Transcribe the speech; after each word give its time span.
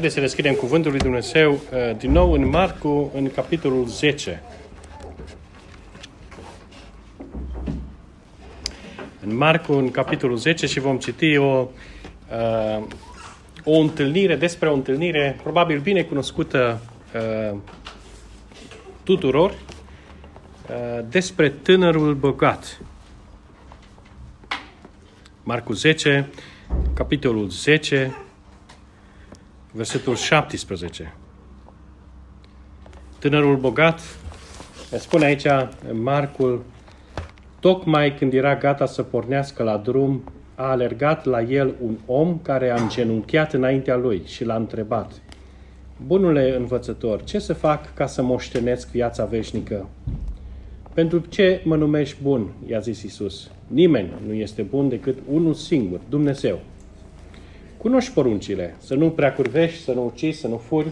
Haideți 0.00 0.18
să 0.18 0.26
deschidem 0.26 0.54
Cuvântul 0.54 0.90
lui 0.90 1.00
Dumnezeu 1.00 1.52
uh, 1.52 1.96
din 1.96 2.10
nou 2.10 2.32
în 2.32 2.48
Marcu, 2.48 3.10
în 3.14 3.30
capitolul 3.30 3.86
10. 3.86 4.42
În 9.20 9.36
Marcu, 9.36 9.72
în 9.72 9.90
capitolul 9.90 10.36
10 10.36 10.66
și 10.66 10.80
vom 10.80 10.98
citi 10.98 11.36
o, 11.36 11.68
uh, 12.30 12.86
o 13.64 13.78
întâlnire, 13.78 14.36
despre 14.36 14.68
o 14.68 14.74
întâlnire 14.74 15.38
probabil 15.42 15.78
bine 15.78 16.02
cunoscută 16.02 16.80
uh, 17.14 17.56
tuturor, 19.02 19.54
despre 21.08 21.48
tânărul 21.50 22.14
bogat. 22.14 22.80
Marcu 25.42 25.72
10, 25.72 26.28
capitolul 26.94 27.48
10, 27.48 28.16
versetul 29.72 30.14
17. 30.14 31.14
Tânărul 33.18 33.56
bogat, 33.56 34.00
spune 34.98 35.24
aici 35.24 35.46
Marcul, 35.92 36.64
tocmai 37.60 38.14
când 38.14 38.32
era 38.32 38.56
gata 38.56 38.86
să 38.86 39.02
pornească 39.02 39.62
la 39.62 39.76
drum, 39.76 40.22
a 40.54 40.70
alergat 40.70 41.24
la 41.24 41.42
el 41.42 41.74
un 41.80 41.96
om 42.06 42.38
care 42.38 42.70
a 42.70 42.82
îngenunchiat 42.82 43.52
înaintea 43.52 43.96
lui 43.96 44.22
și 44.26 44.44
l-a 44.44 44.56
întrebat, 44.56 45.12
Bunule 46.06 46.56
învățător, 46.56 47.24
ce 47.24 47.38
să 47.38 47.52
fac 47.52 47.94
ca 47.94 48.06
să 48.06 48.22
moștenesc 48.22 48.90
viața 48.90 49.24
veșnică? 49.24 49.88
Pentru 50.94 51.24
ce 51.28 51.60
mă 51.64 51.76
numești 51.76 52.22
bun? 52.22 52.50
i-a 52.66 52.78
zis 52.78 53.02
Isus. 53.02 53.50
Nimeni 53.66 54.12
nu 54.26 54.32
este 54.32 54.62
bun 54.62 54.88
decât 54.88 55.18
unul 55.32 55.54
singur, 55.54 56.00
Dumnezeu. 56.08 56.60
Cunoști 57.80 58.12
poruncile, 58.12 58.76
să 58.78 58.94
nu 58.94 59.10
prea 59.10 59.34
curvești, 59.34 59.82
să 59.82 59.92
nu 59.92 60.04
ucizi, 60.04 60.40
să 60.40 60.48
nu 60.48 60.56
furi, 60.56 60.90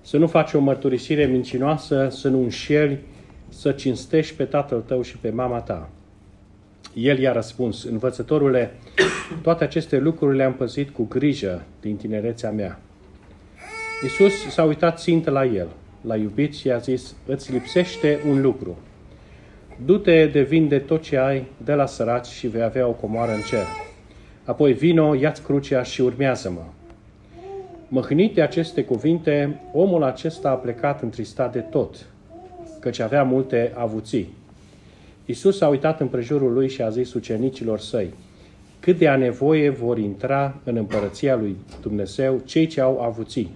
să 0.00 0.16
nu 0.16 0.26
faci 0.26 0.52
o 0.52 0.60
mărturisire 0.60 1.24
mincinoasă, 1.24 2.08
să 2.10 2.28
nu 2.28 2.42
înșeli, 2.42 2.98
să 3.48 3.72
cinstești 3.72 4.34
pe 4.34 4.44
tatăl 4.44 4.80
tău 4.80 5.02
și 5.02 5.16
pe 5.16 5.30
mama 5.30 5.60
ta. 5.60 5.88
El 6.94 7.18
i-a 7.18 7.32
răspuns, 7.32 7.84
învățătorule, 7.84 8.74
toate 9.42 9.64
aceste 9.64 9.98
lucruri 9.98 10.36
le-am 10.36 10.54
păzit 10.54 10.90
cu 10.90 11.04
grijă 11.04 11.62
din 11.80 11.96
tinerețea 11.96 12.50
mea. 12.50 12.80
Iisus 14.02 14.32
s-a 14.50 14.62
uitat 14.62 15.00
țintă 15.00 15.30
la 15.30 15.44
el, 15.44 15.68
l-a 16.00 16.16
iubit 16.16 16.54
și 16.54 16.66
i-a 16.66 16.78
zis, 16.78 17.14
îți 17.26 17.52
lipsește 17.52 18.18
un 18.28 18.40
lucru. 18.40 18.78
Du-te 19.84 20.26
de 20.26 20.42
vinde 20.42 20.78
tot 20.78 21.02
ce 21.02 21.16
ai 21.16 21.44
de 21.64 21.72
la 21.72 21.86
săraci 21.86 22.26
și 22.26 22.46
vei 22.46 22.62
avea 22.62 22.86
o 22.86 22.92
comoară 22.92 23.32
în 23.32 23.40
cer. 23.40 23.91
Apoi 24.44 24.72
vino, 24.72 25.14
ia-ți 25.14 25.42
crucea 25.42 25.82
și 25.82 26.00
urmează-mă. 26.00 26.64
Măhnit 27.88 28.34
de 28.34 28.42
aceste 28.42 28.84
cuvinte, 28.84 29.60
omul 29.72 30.02
acesta 30.02 30.50
a 30.50 30.54
plecat 30.54 31.02
întristat 31.02 31.52
de 31.52 31.58
tot, 31.58 32.06
căci 32.80 32.98
avea 32.98 33.22
multe 33.22 33.72
avuții. 33.74 34.28
Isus 35.26 35.60
a 35.60 35.68
uitat 35.68 36.00
împrejurul 36.00 36.52
lui 36.52 36.68
și 36.68 36.82
a 36.82 36.88
zis 36.88 37.14
ucenicilor 37.14 37.78
săi, 37.78 38.14
cât 38.80 38.98
de 38.98 39.08
a 39.08 39.16
nevoie 39.16 39.70
vor 39.70 39.98
intra 39.98 40.56
în 40.64 40.76
împărăția 40.76 41.36
lui 41.36 41.56
Dumnezeu 41.82 42.40
cei 42.44 42.66
ce 42.66 42.80
au 42.80 43.00
avuții. 43.00 43.50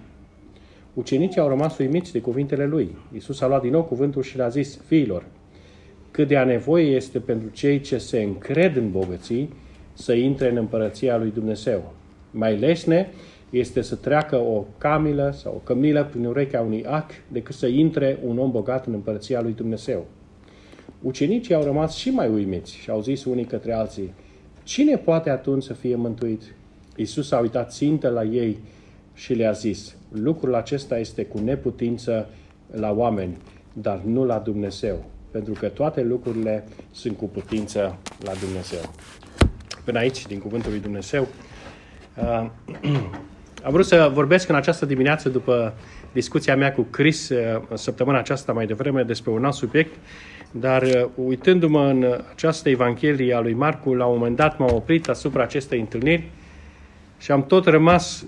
Ucenicii 0.93 1.41
au 1.41 1.47
rămas 1.47 1.77
uimiți 1.77 2.11
de 2.11 2.21
cuvintele 2.21 2.65
lui. 2.65 2.95
Isus 3.15 3.41
a 3.41 3.47
luat 3.47 3.61
din 3.61 3.71
nou 3.71 3.83
cuvântul 3.83 4.21
și 4.21 4.37
le-a 4.37 4.49
zis, 4.49 4.79
fiilor, 4.85 5.23
cât 6.11 6.27
de 6.27 6.37
a 6.37 6.43
nevoie 6.43 6.95
este 6.95 7.19
pentru 7.19 7.49
cei 7.49 7.79
ce 7.79 7.97
se 7.97 8.21
încred 8.21 8.75
în 8.75 8.91
bogății, 8.91 9.49
să 9.97 10.13
intre 10.13 10.49
în 10.49 10.57
împărăția 10.57 11.17
lui 11.17 11.31
Dumnezeu. 11.31 11.93
Mai 12.31 12.57
lesne 12.57 13.09
este 13.49 13.81
să 13.81 13.95
treacă 13.95 14.35
o 14.35 14.65
camilă 14.77 15.33
sau 15.35 15.53
o 15.55 15.57
cămilă 15.63 16.05
prin 16.05 16.25
urechea 16.25 16.61
unui 16.61 16.85
ac 16.85 17.11
decât 17.27 17.55
să 17.55 17.67
intre 17.67 18.19
un 18.25 18.37
om 18.37 18.51
bogat 18.51 18.85
în 18.85 18.93
împărăția 18.93 19.41
lui 19.41 19.53
Dumnezeu. 19.53 20.05
Ucenicii 21.01 21.53
au 21.53 21.63
rămas 21.63 21.95
și 21.95 22.09
mai 22.09 22.29
uimiți 22.29 22.75
și 22.75 22.89
au 22.89 23.01
zis 23.01 23.25
unii 23.25 23.45
către 23.45 23.73
alții, 23.73 24.13
Cine 24.63 24.97
poate 24.97 25.29
atunci 25.29 25.63
să 25.63 25.73
fie 25.73 25.95
mântuit? 25.95 26.41
Iisus 26.95 27.31
a 27.31 27.39
uitat 27.39 27.71
țintă 27.71 28.09
la 28.09 28.23
ei 28.23 28.57
și 29.13 29.33
le-a 29.33 29.51
zis, 29.51 29.95
lucrul 30.11 30.55
acesta 30.55 30.99
este 30.99 31.25
cu 31.25 31.39
neputință 31.39 32.29
la 32.71 32.91
oameni, 32.91 33.37
dar 33.73 34.01
nu 34.05 34.25
la 34.25 34.37
Dumnezeu, 34.39 35.05
pentru 35.31 35.53
că 35.53 35.67
toate 35.67 36.03
lucrurile 36.03 36.67
sunt 36.91 37.17
cu 37.17 37.25
putință 37.25 37.97
la 38.23 38.31
Dumnezeu 38.45 38.89
până 39.87 39.99
aici, 39.99 40.27
din 40.27 40.39
Cuvântul 40.39 40.71
lui 40.71 40.79
Dumnezeu. 40.79 41.27
Uh, 42.15 42.23
am 43.65 43.71
vrut 43.71 43.85
să 43.85 44.11
vorbesc 44.13 44.49
în 44.49 44.55
această 44.55 44.85
dimineață, 44.85 45.29
după 45.29 45.73
discuția 46.11 46.55
mea 46.55 46.71
cu 46.73 46.81
Chris 46.81 47.29
uh, 47.29 47.61
săptămâna 47.73 48.17
aceasta 48.17 48.53
mai 48.53 48.65
devreme, 48.65 49.03
despre 49.03 49.31
un 49.31 49.45
alt 49.45 49.53
subiect, 49.53 49.95
dar 50.51 50.81
uh, 50.81 51.05
uitându-mă 51.15 51.85
în 51.85 52.21
această 52.31 52.69
Evanghelie 52.69 53.33
a 53.33 53.39
lui 53.39 53.53
Marcu, 53.53 53.93
la 53.93 54.05
un 54.05 54.17
moment 54.17 54.35
dat 54.35 54.57
m-am 54.57 54.73
oprit 54.73 55.09
asupra 55.09 55.43
acestei 55.43 55.79
întâlniri 55.79 56.29
și 57.17 57.31
am 57.31 57.45
tot 57.45 57.65
rămas 57.65 58.25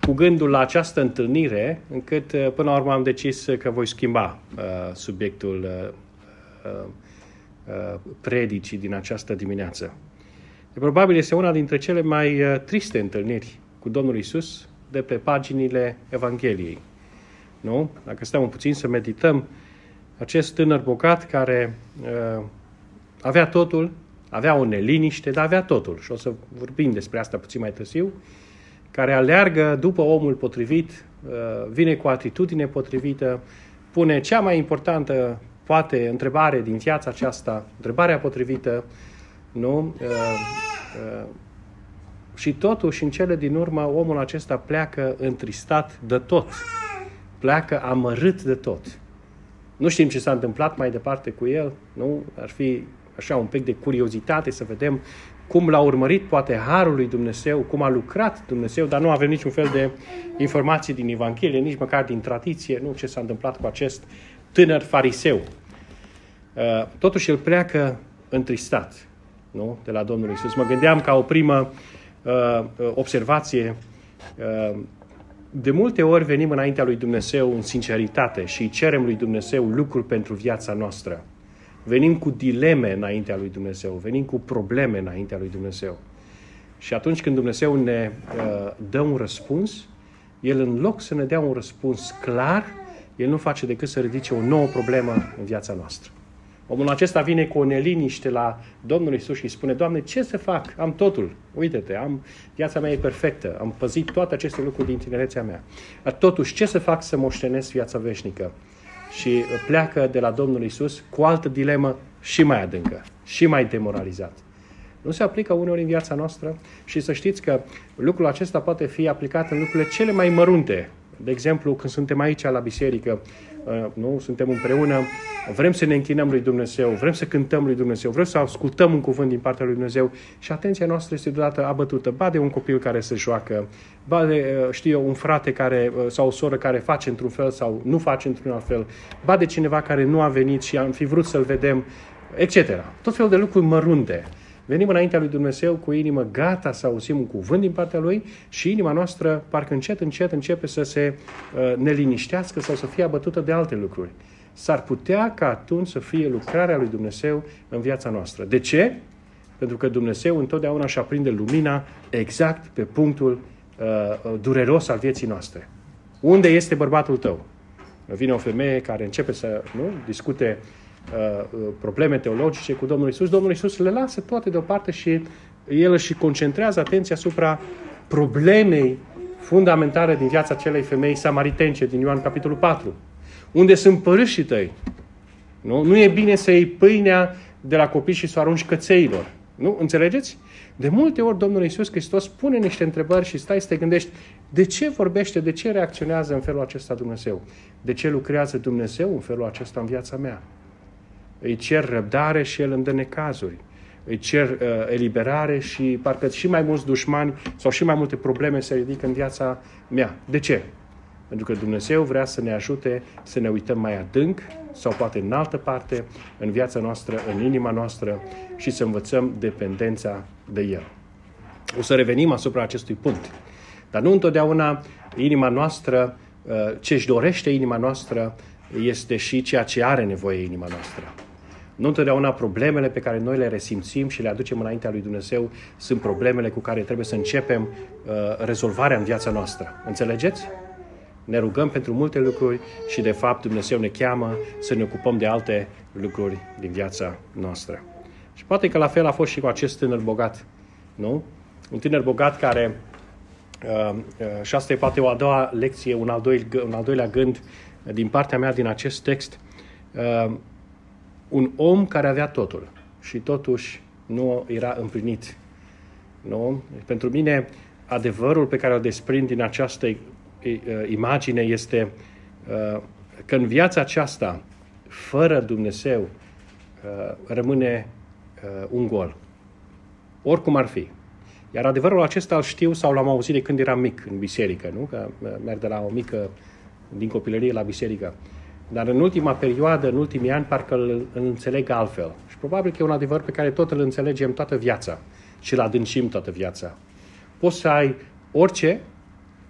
cu 0.00 0.12
gândul 0.12 0.50
la 0.50 0.58
această 0.58 1.00
întâlnire, 1.00 1.80
încât 1.90 2.26
până 2.54 2.70
la 2.70 2.76
urmă 2.76 2.92
am 2.92 3.02
decis 3.02 3.46
că 3.58 3.70
voi 3.70 3.86
schimba 3.86 4.38
uh, 4.56 4.62
subiectul 4.94 5.66
uh, 6.64 6.84
uh, 7.66 8.00
predicii 8.20 8.78
din 8.78 8.94
această 8.94 9.34
dimineață. 9.34 9.94
Probabil 10.74 11.16
este 11.16 11.34
una 11.34 11.52
dintre 11.52 11.78
cele 11.78 12.02
mai 12.02 12.42
uh, 12.42 12.60
triste 12.60 12.98
întâlniri 12.98 13.58
cu 13.78 13.88
Domnul 13.88 14.16
Isus 14.16 14.68
de 14.90 15.02
pe 15.02 15.14
paginile 15.14 15.96
Evangheliei. 16.08 16.78
Nu? 17.60 17.90
Dacă 18.04 18.24
stăm 18.24 18.48
puțin 18.48 18.74
să 18.74 18.88
medităm, 18.88 19.44
acest 20.18 20.54
tânăr 20.54 20.80
bogat 20.80 21.30
care 21.30 21.78
uh, 22.02 22.44
avea 23.22 23.46
totul, 23.46 23.90
avea 24.30 24.54
o 24.54 24.64
neliniște, 24.64 25.30
dar 25.30 25.44
avea 25.44 25.62
totul. 25.62 25.98
Și 25.98 26.12
o 26.12 26.16
să 26.16 26.32
vorbim 26.58 26.90
despre 26.90 27.18
asta 27.18 27.36
puțin 27.36 27.60
mai 27.60 27.72
târziu, 27.72 28.12
care 28.90 29.12
aleargă 29.12 29.76
după 29.80 30.02
omul 30.02 30.34
potrivit, 30.34 31.04
uh, 31.26 31.32
vine 31.70 31.94
cu 31.94 32.08
atitudine 32.08 32.66
potrivită, 32.66 33.40
pune 33.90 34.20
cea 34.20 34.40
mai 34.40 34.56
importantă, 34.56 35.40
poate, 35.64 36.08
întrebare 36.08 36.60
din 36.60 36.76
viața 36.76 37.10
aceasta, 37.10 37.66
întrebarea 37.76 38.18
potrivită, 38.18 38.84
nu? 39.54 39.94
Uh, 40.00 40.08
uh, 40.08 41.28
și 42.34 42.52
totuși, 42.52 43.04
în 43.04 43.10
cele 43.10 43.36
din 43.36 43.54
urmă, 43.54 43.92
omul 43.94 44.18
acesta 44.18 44.56
pleacă 44.56 45.14
întristat 45.18 46.00
de 46.06 46.18
tot. 46.18 46.48
Pleacă 47.38 47.82
amărât 47.82 48.42
de 48.42 48.54
tot. 48.54 48.98
Nu 49.76 49.88
știm 49.88 50.08
ce 50.08 50.18
s-a 50.18 50.32
întâmplat 50.32 50.76
mai 50.76 50.90
departe 50.90 51.30
cu 51.30 51.46
el, 51.46 51.72
nu? 51.92 52.22
Ar 52.40 52.48
fi 52.48 52.86
așa 53.16 53.36
un 53.36 53.46
pic 53.46 53.64
de 53.64 53.74
curiozitate 53.74 54.50
să 54.50 54.64
vedem 54.64 55.00
cum 55.46 55.68
l-a 55.68 55.80
urmărit 55.80 56.22
poate 56.22 56.56
Harul 56.56 56.94
lui 56.94 57.06
Dumnezeu, 57.06 57.60
cum 57.60 57.82
a 57.82 57.88
lucrat 57.88 58.46
Dumnezeu, 58.46 58.86
dar 58.86 59.00
nu 59.00 59.10
avem 59.10 59.28
niciun 59.28 59.50
fel 59.50 59.68
de 59.72 59.90
informații 60.36 60.94
din 60.94 61.08
Evanghelie, 61.08 61.58
nici 61.58 61.78
măcar 61.78 62.04
din 62.04 62.20
tradiție, 62.20 62.80
nu 62.82 62.92
ce 62.92 63.06
s-a 63.06 63.20
întâmplat 63.20 63.60
cu 63.60 63.66
acest 63.66 64.04
tânăr 64.52 64.82
fariseu. 64.82 65.40
Uh, 66.54 66.86
totuși 66.98 67.30
el 67.30 67.36
pleacă 67.36 68.00
întristat 68.28 69.08
nu? 69.54 69.78
de 69.84 69.90
la 69.90 70.02
Domnul 70.02 70.30
Isus. 70.30 70.54
Mă 70.54 70.64
gândeam 70.64 71.00
ca 71.00 71.14
o 71.14 71.22
primă 71.22 71.72
uh, 72.22 72.64
observație, 72.94 73.76
uh, 74.38 74.78
de 75.50 75.70
multe 75.70 76.02
ori 76.02 76.24
venim 76.24 76.50
înaintea 76.50 76.84
lui 76.84 76.96
Dumnezeu 76.96 77.54
în 77.54 77.62
sinceritate 77.62 78.44
și 78.44 78.70
cerem 78.70 79.04
lui 79.04 79.14
Dumnezeu 79.14 79.64
lucruri 79.64 80.06
pentru 80.06 80.34
viața 80.34 80.72
noastră. 80.72 81.24
Venim 81.84 82.16
cu 82.16 82.30
dileme 82.30 82.92
înaintea 82.92 83.36
lui 83.36 83.48
Dumnezeu, 83.48 83.92
venim 83.92 84.24
cu 84.24 84.40
probleme 84.40 84.98
înaintea 84.98 85.38
lui 85.38 85.48
Dumnezeu. 85.48 85.98
Și 86.78 86.94
atunci 86.94 87.22
când 87.22 87.34
Dumnezeu 87.34 87.82
ne 87.82 88.10
uh, 88.36 88.72
dă 88.90 89.00
un 89.00 89.16
răspuns, 89.16 89.88
El 90.40 90.60
în 90.60 90.80
loc 90.80 91.00
să 91.00 91.14
ne 91.14 91.24
dea 91.24 91.40
un 91.40 91.52
răspuns 91.52 92.14
clar, 92.20 92.64
El 93.16 93.28
nu 93.28 93.36
face 93.36 93.66
decât 93.66 93.88
să 93.88 94.00
ridice 94.00 94.34
o 94.34 94.40
nouă 94.40 94.66
problemă 94.66 95.12
în 95.38 95.44
viața 95.44 95.74
noastră. 95.74 96.10
Omul 96.66 96.88
acesta 96.88 97.20
vine 97.20 97.44
cu 97.44 97.58
o 97.58 97.64
neliniște 97.64 98.30
la 98.30 98.60
Domnul 98.86 99.14
Isus 99.14 99.36
și 99.36 99.42
îi 99.42 99.48
spune, 99.48 99.72
Doamne, 99.72 100.00
ce 100.00 100.22
să 100.22 100.38
fac? 100.38 100.74
Am 100.76 100.94
totul. 100.94 101.30
Uite-te, 101.54 101.96
am, 101.96 102.24
viața 102.54 102.80
mea 102.80 102.90
e 102.90 102.96
perfectă. 102.96 103.56
Am 103.60 103.74
păzit 103.78 104.10
toate 104.10 104.34
aceste 104.34 104.62
lucruri 104.62 104.86
din 104.86 104.98
tinerețea 104.98 105.42
mea. 105.42 105.62
Dar 106.02 106.12
totuși, 106.12 106.54
ce 106.54 106.66
să 106.66 106.78
fac 106.78 107.02
să 107.02 107.16
moștenesc 107.16 107.70
viața 107.70 107.98
veșnică? 107.98 108.52
Și 109.18 109.42
pleacă 109.66 110.08
de 110.12 110.20
la 110.20 110.30
Domnul 110.30 110.62
Isus 110.62 111.02
cu 111.10 111.20
o 111.20 111.24
altă 111.24 111.48
dilemă 111.48 111.96
și 112.20 112.42
mai 112.42 112.62
adâncă, 112.62 113.02
și 113.24 113.46
mai 113.46 113.64
demoralizat. 113.64 114.32
Nu 115.02 115.10
se 115.10 115.22
aplică 115.22 115.52
uneori 115.52 115.80
în 115.80 115.86
viața 115.86 116.14
noastră 116.14 116.58
și 116.84 117.00
să 117.00 117.12
știți 117.12 117.42
că 117.42 117.60
lucrul 117.96 118.26
acesta 118.26 118.60
poate 118.60 118.86
fi 118.86 119.08
aplicat 119.08 119.50
în 119.50 119.58
lucrurile 119.58 119.88
cele 119.88 120.12
mai 120.12 120.28
mărunte. 120.28 120.90
De 121.16 121.30
exemplu, 121.30 121.74
când 121.74 121.92
suntem 121.92 122.20
aici 122.20 122.42
la 122.42 122.58
biserică, 122.58 123.20
uh, 123.22 123.28
nu? 123.94 124.18
suntem 124.20 124.50
împreună 124.50 125.00
vrem 125.54 125.72
să 125.72 125.84
ne 125.84 125.94
închinăm 125.94 126.28
lui 126.28 126.40
Dumnezeu, 126.40 126.88
vrem 126.88 127.12
să 127.12 127.24
cântăm 127.24 127.64
lui 127.64 127.74
Dumnezeu, 127.74 128.10
vrem 128.10 128.24
să 128.24 128.38
ascultăm 128.38 128.92
un 128.92 129.00
cuvânt 129.00 129.28
din 129.28 129.38
partea 129.38 129.64
lui 129.64 129.74
Dumnezeu 129.74 130.10
și 130.38 130.52
atenția 130.52 130.86
noastră 130.86 131.14
este 131.14 131.30
deodată 131.30 131.66
abătută. 131.66 132.10
Ba 132.10 132.30
de 132.30 132.38
un 132.38 132.50
copil 132.50 132.78
care 132.78 133.00
se 133.00 133.14
joacă, 133.14 133.66
ba 134.08 134.24
de, 134.24 134.64
uh, 134.66 134.68
știu 134.70 134.90
eu, 134.90 135.06
un 135.06 135.14
frate 135.14 135.52
care, 135.52 135.92
uh, 135.96 136.04
sau 136.08 136.26
o 136.26 136.30
soră 136.30 136.56
care 136.56 136.78
face 136.78 137.08
într-un 137.08 137.28
fel 137.28 137.50
sau 137.50 137.80
nu 137.84 137.98
face 137.98 138.28
într-un 138.28 138.52
alt 138.52 138.64
fel, 138.64 138.86
ba 139.24 139.36
de 139.36 139.46
cineva 139.46 139.80
care 139.80 140.04
nu 140.04 140.20
a 140.20 140.28
venit 140.28 140.62
și 140.62 140.78
am 140.78 140.90
fi 140.90 141.04
vrut 141.04 141.24
să-l 141.24 141.42
vedem, 141.42 141.84
etc. 142.34 142.56
Tot 143.02 143.14
felul 143.14 143.30
de 143.30 143.36
lucruri 143.36 143.64
mărunte. 143.64 144.24
Venim 144.64 144.88
înaintea 144.88 145.18
lui 145.18 145.28
Dumnezeu 145.28 145.74
cu 145.74 145.92
inimă 145.92 146.26
gata 146.32 146.72
să 146.72 146.86
auzim 146.86 147.16
un 147.16 147.26
cuvânt 147.26 147.60
din 147.60 147.72
partea 147.72 148.00
Lui 148.00 148.24
și 148.48 148.70
inima 148.70 148.92
noastră 148.92 149.44
parcă 149.48 149.74
încet, 149.74 150.00
încet 150.00 150.32
începe 150.32 150.66
să 150.66 150.82
se 150.82 151.14
uh, 151.56 151.76
neliniștească 151.76 152.60
sau 152.60 152.74
să 152.74 152.86
fie 152.86 153.04
abătută 153.04 153.40
de 153.40 153.52
alte 153.52 153.74
lucruri. 153.74 154.10
S-ar 154.52 154.82
putea 154.82 155.34
ca 155.34 155.48
atunci 155.48 155.88
să 155.88 155.98
fie 155.98 156.28
lucrarea 156.28 156.76
lui 156.76 156.88
Dumnezeu 156.88 157.44
în 157.68 157.80
viața 157.80 158.10
noastră. 158.10 158.44
De 158.44 158.58
ce? 158.58 158.92
Pentru 159.58 159.76
că 159.76 159.88
Dumnezeu 159.88 160.38
întotdeauna 160.38 160.84
își 160.84 160.98
aprinde 160.98 161.30
lumina 161.30 161.84
exact 162.10 162.66
pe 162.66 162.82
punctul 162.82 163.38
uh, 163.80 163.86
uh 164.32 164.38
dureros 164.40 164.88
al 164.88 164.98
vieții 164.98 165.26
noastre. 165.26 165.68
Unde 166.20 166.48
este 166.48 166.74
bărbatul 166.74 167.16
tău? 167.16 167.44
Vine 168.06 168.32
o 168.32 168.38
femeie 168.38 168.80
care 168.80 169.04
începe 169.04 169.32
să 169.32 169.62
nu, 169.76 169.82
discute 170.06 170.58
Uh, 170.58 170.60
uh, 170.60 170.83
probleme 171.80 172.18
teologice 172.18 172.72
cu 172.72 172.86
Domnul 172.86 173.08
Isus, 173.08 173.28
Domnul 173.28 173.50
Isus 173.50 173.78
le 173.78 173.90
lasă 173.90 174.20
toate 174.20 174.50
deoparte 174.50 174.90
și 174.90 175.22
el 175.68 175.92
își 175.92 176.14
concentrează 176.14 176.80
atenția 176.80 177.16
asupra 177.16 177.60
problemei 178.06 178.98
fundamentale 179.38 180.16
din 180.16 180.28
viața 180.28 180.54
acelei 180.54 180.82
femei 180.82 181.14
samaritence 181.14 181.86
din 181.86 182.00
Ioan 182.00 182.22
capitolul 182.22 182.56
4. 182.56 182.94
Unde 183.52 183.74
sunt 183.74 184.02
părâșii 184.02 184.44
tăi? 184.44 184.72
Nu? 185.60 185.82
nu 185.82 185.96
e 185.96 186.08
bine 186.08 186.34
să 186.34 186.50
iei 186.50 186.66
pâinea 186.66 187.34
de 187.60 187.76
la 187.76 187.88
copii 187.88 188.14
și 188.14 188.26
să 188.26 188.38
o 188.38 188.42
arunci 188.42 188.64
cățeilor. 188.64 189.30
Nu? 189.54 189.76
Înțelegeți? 189.80 190.38
De 190.76 190.88
multe 190.88 191.22
ori 191.22 191.38
Domnul 191.38 191.64
Isus 191.64 191.90
Hristos 191.90 192.28
pune 192.28 192.58
niște 192.58 192.84
întrebări 192.84 193.24
și 193.24 193.38
stai 193.38 193.60
să 193.60 193.68
te 193.68 193.76
gândești 193.76 194.10
de 194.48 194.64
ce 194.64 194.88
vorbește, 194.88 195.40
de 195.40 195.52
ce 195.52 195.70
reacționează 195.70 196.34
în 196.34 196.40
felul 196.40 196.60
acesta 196.60 196.94
Dumnezeu? 196.94 197.42
De 197.80 197.92
ce 197.92 198.10
lucrează 198.10 198.58
Dumnezeu 198.58 199.12
în 199.12 199.20
felul 199.20 199.44
acesta 199.44 199.80
în 199.80 199.86
viața 199.86 200.16
mea? 200.16 200.42
Îi 201.44 201.56
cer 201.56 201.88
răbdare 201.88 202.42
și 202.42 202.62
El 202.62 202.72
îmi 202.72 202.84
dă 202.84 202.92
necazuri. 202.92 203.56
Îi 204.04 204.18
cer 204.18 204.48
uh, 204.48 204.58
eliberare 204.88 205.58
și 205.58 205.98
parcă 206.02 206.28
și 206.28 206.48
mai 206.48 206.62
mulți 206.62 206.86
dușmani 206.86 207.34
sau 207.56 207.70
și 207.70 207.84
mai 207.84 207.94
multe 207.94 208.16
probleme 208.16 208.60
se 208.60 208.74
ridică 208.74 209.06
în 209.06 209.12
viața 209.12 209.62
mea. 209.88 210.16
De 210.24 210.38
ce? 210.38 210.62
Pentru 211.28 211.46
că 211.46 211.52
Dumnezeu 211.58 212.02
vrea 212.02 212.24
să 212.24 212.40
ne 212.40 212.52
ajute 212.52 213.02
să 213.22 213.40
ne 213.40 213.48
uităm 213.48 213.78
mai 213.78 213.98
adânc 213.98 214.40
sau 214.72 214.92
poate 214.92 215.18
în 215.18 215.32
altă 215.32 215.56
parte 215.56 216.04
în 216.38 216.50
viața 216.50 216.80
noastră, 216.80 217.20
în 217.34 217.44
inima 217.44 217.70
noastră 217.70 218.22
și 218.56 218.70
să 218.70 218.84
învățăm 218.84 219.34
dependența 219.38 220.24
de 220.52 220.62
El. 220.62 220.82
O 221.78 221.82
să 221.82 221.94
revenim 221.94 222.32
asupra 222.32 222.62
acestui 222.62 222.94
punct. 222.94 223.30
Dar 223.90 224.02
nu 224.02 224.12
întotdeauna 224.12 224.82
inima 225.16 225.48
noastră, 225.48 226.18
uh, 226.42 226.54
ce 226.80 226.94
își 226.94 227.06
dorește 227.06 227.50
inima 227.50 227.76
noastră, 227.76 228.34
este 228.80 229.16
și 229.16 229.42
ceea 229.42 229.62
ce 229.62 229.84
are 229.84 230.04
nevoie 230.04 230.42
inima 230.42 230.66
noastră. 230.68 231.14
Nu 231.76 231.88
întotdeauna 231.88 232.32
problemele 232.32 232.88
pe 232.88 233.00
care 233.00 233.18
noi 233.18 233.36
le 233.36 233.48
resimțim 233.48 234.08
și 234.08 234.22
le 234.22 234.28
aducem 234.28 234.60
înaintea 234.60 234.90
lui 234.90 235.00
Dumnezeu 235.00 235.50
sunt 235.76 236.00
problemele 236.00 236.48
cu 236.48 236.60
care 236.60 236.80
trebuie 236.80 237.06
să 237.06 237.14
începem 237.14 237.68
uh, 238.06 238.12
rezolvarea 238.44 238.96
în 238.96 239.04
viața 239.04 239.30
noastră. 239.30 239.68
Înțelegeți? 239.86 240.48
Ne 241.24 241.38
rugăm 241.38 241.68
pentru 241.68 241.92
multe 241.92 242.18
lucruri 242.18 242.60
și 242.88 243.00
de 243.00 243.10
fapt 243.10 243.42
Dumnezeu 243.42 243.78
ne 243.78 243.88
cheamă 243.88 244.36
să 244.60 244.74
ne 244.74 244.82
ocupăm 244.82 245.18
de 245.18 245.26
alte 245.26 245.68
lucruri 245.92 246.38
din 246.60 246.70
viața 246.70 247.16
noastră. 247.32 247.82
Și 248.34 248.44
poate 248.44 248.68
că 248.68 248.78
la 248.78 248.86
fel 248.86 249.06
a 249.06 249.12
fost 249.12 249.30
și 249.30 249.40
cu 249.40 249.46
acest 249.46 249.78
tânăr 249.78 249.98
bogat. 249.98 250.44
Nu? 250.94 251.24
Un 251.72 251.78
tânăr 251.78 252.00
bogat 252.00 252.38
care, 252.38 252.80
uh, 253.64 253.94
uh, 253.94 254.26
și 254.42 254.54
asta 254.54 254.72
e 254.72 254.76
poate 254.76 255.00
o 255.00 255.08
a 255.08 255.14
doua 255.14 255.50
lecție, 255.52 255.94
un 255.94 256.08
al, 256.08 256.20
doilea, 256.20 256.46
un 256.64 256.72
al 256.72 256.84
doilea 256.84 257.06
gând 257.06 257.42
din 257.92 258.08
partea 258.08 258.38
mea 258.38 258.52
din 258.52 258.66
acest 258.66 259.02
text, 259.02 259.38
uh, 259.94 260.32
un 261.34 261.50
om 261.56 261.86
care 261.86 262.08
avea 262.08 262.26
totul 262.26 262.68
și 263.00 263.18
totuși 263.18 263.82
nu 264.06 264.44
era 264.46 264.76
împlinit. 264.80 265.36
Nu? 266.20 266.62
Pentru 266.84 267.10
mine, 267.10 267.46
adevărul 267.86 268.46
pe 268.46 268.56
care 268.56 268.74
îl 268.74 268.80
desprind 268.80 269.26
din 269.26 269.42
această 269.42 269.86
uh, 269.86 269.96
imagine 270.88 271.40
este 271.40 271.88
uh, 272.48 272.80
că 273.24 273.36
în 273.36 273.46
viața 273.46 273.80
aceasta, 273.80 274.42
fără 274.88 275.40
Dumnezeu, 275.40 276.00
uh, 276.00 277.16
rămâne 277.26 277.86
un 278.70 278.86
gol. 278.86 279.16
Oricum 280.22 280.56
ar 280.56 280.66
fi. 280.66 280.88
Iar 281.54 281.66
adevărul 281.66 282.02
acesta 282.02 282.36
îl 282.36 282.42
știu 282.42 282.72
sau 282.72 282.92
l-am 282.92 283.08
auzit 283.08 283.34
de 283.34 283.42
când 283.42 283.58
eram 283.58 283.80
mic 283.80 284.06
în 284.10 284.18
biserică, 284.18 284.72
nu? 284.74 284.88
Că 284.90 285.08
merg 285.44 285.58
de 285.58 285.66
la 285.66 285.80
o 285.80 285.88
mică, 285.92 286.30
din 286.96 287.08
copilărie 287.08 287.52
la 287.52 287.62
biserică. 287.62 288.14
Dar 288.74 288.88
în 288.88 289.00
ultima 289.00 289.32
perioadă, 289.32 289.88
în 289.88 289.96
ultimii 289.96 290.30
ani, 290.30 290.44
parcă 290.44 290.74
îl, 290.74 291.06
îl 291.12 291.24
înțeleg 291.24 291.70
altfel. 291.70 292.12
Și 292.28 292.38
probabil 292.38 292.70
că 292.70 292.76
e 292.80 292.84
un 292.84 292.90
adevăr 292.90 293.20
pe 293.20 293.30
care 293.30 293.50
tot 293.50 293.70
îl 293.70 293.80
înțelegem 293.80 294.32
toată 294.32 294.56
viața 294.56 294.98
și 295.40 295.54
îl 295.54 295.60
adâncim 295.60 296.08
toată 296.08 296.30
viața. 296.30 296.74
Poți 297.38 297.60
să 297.60 297.68
ai 297.68 297.94
orice, 298.32 298.80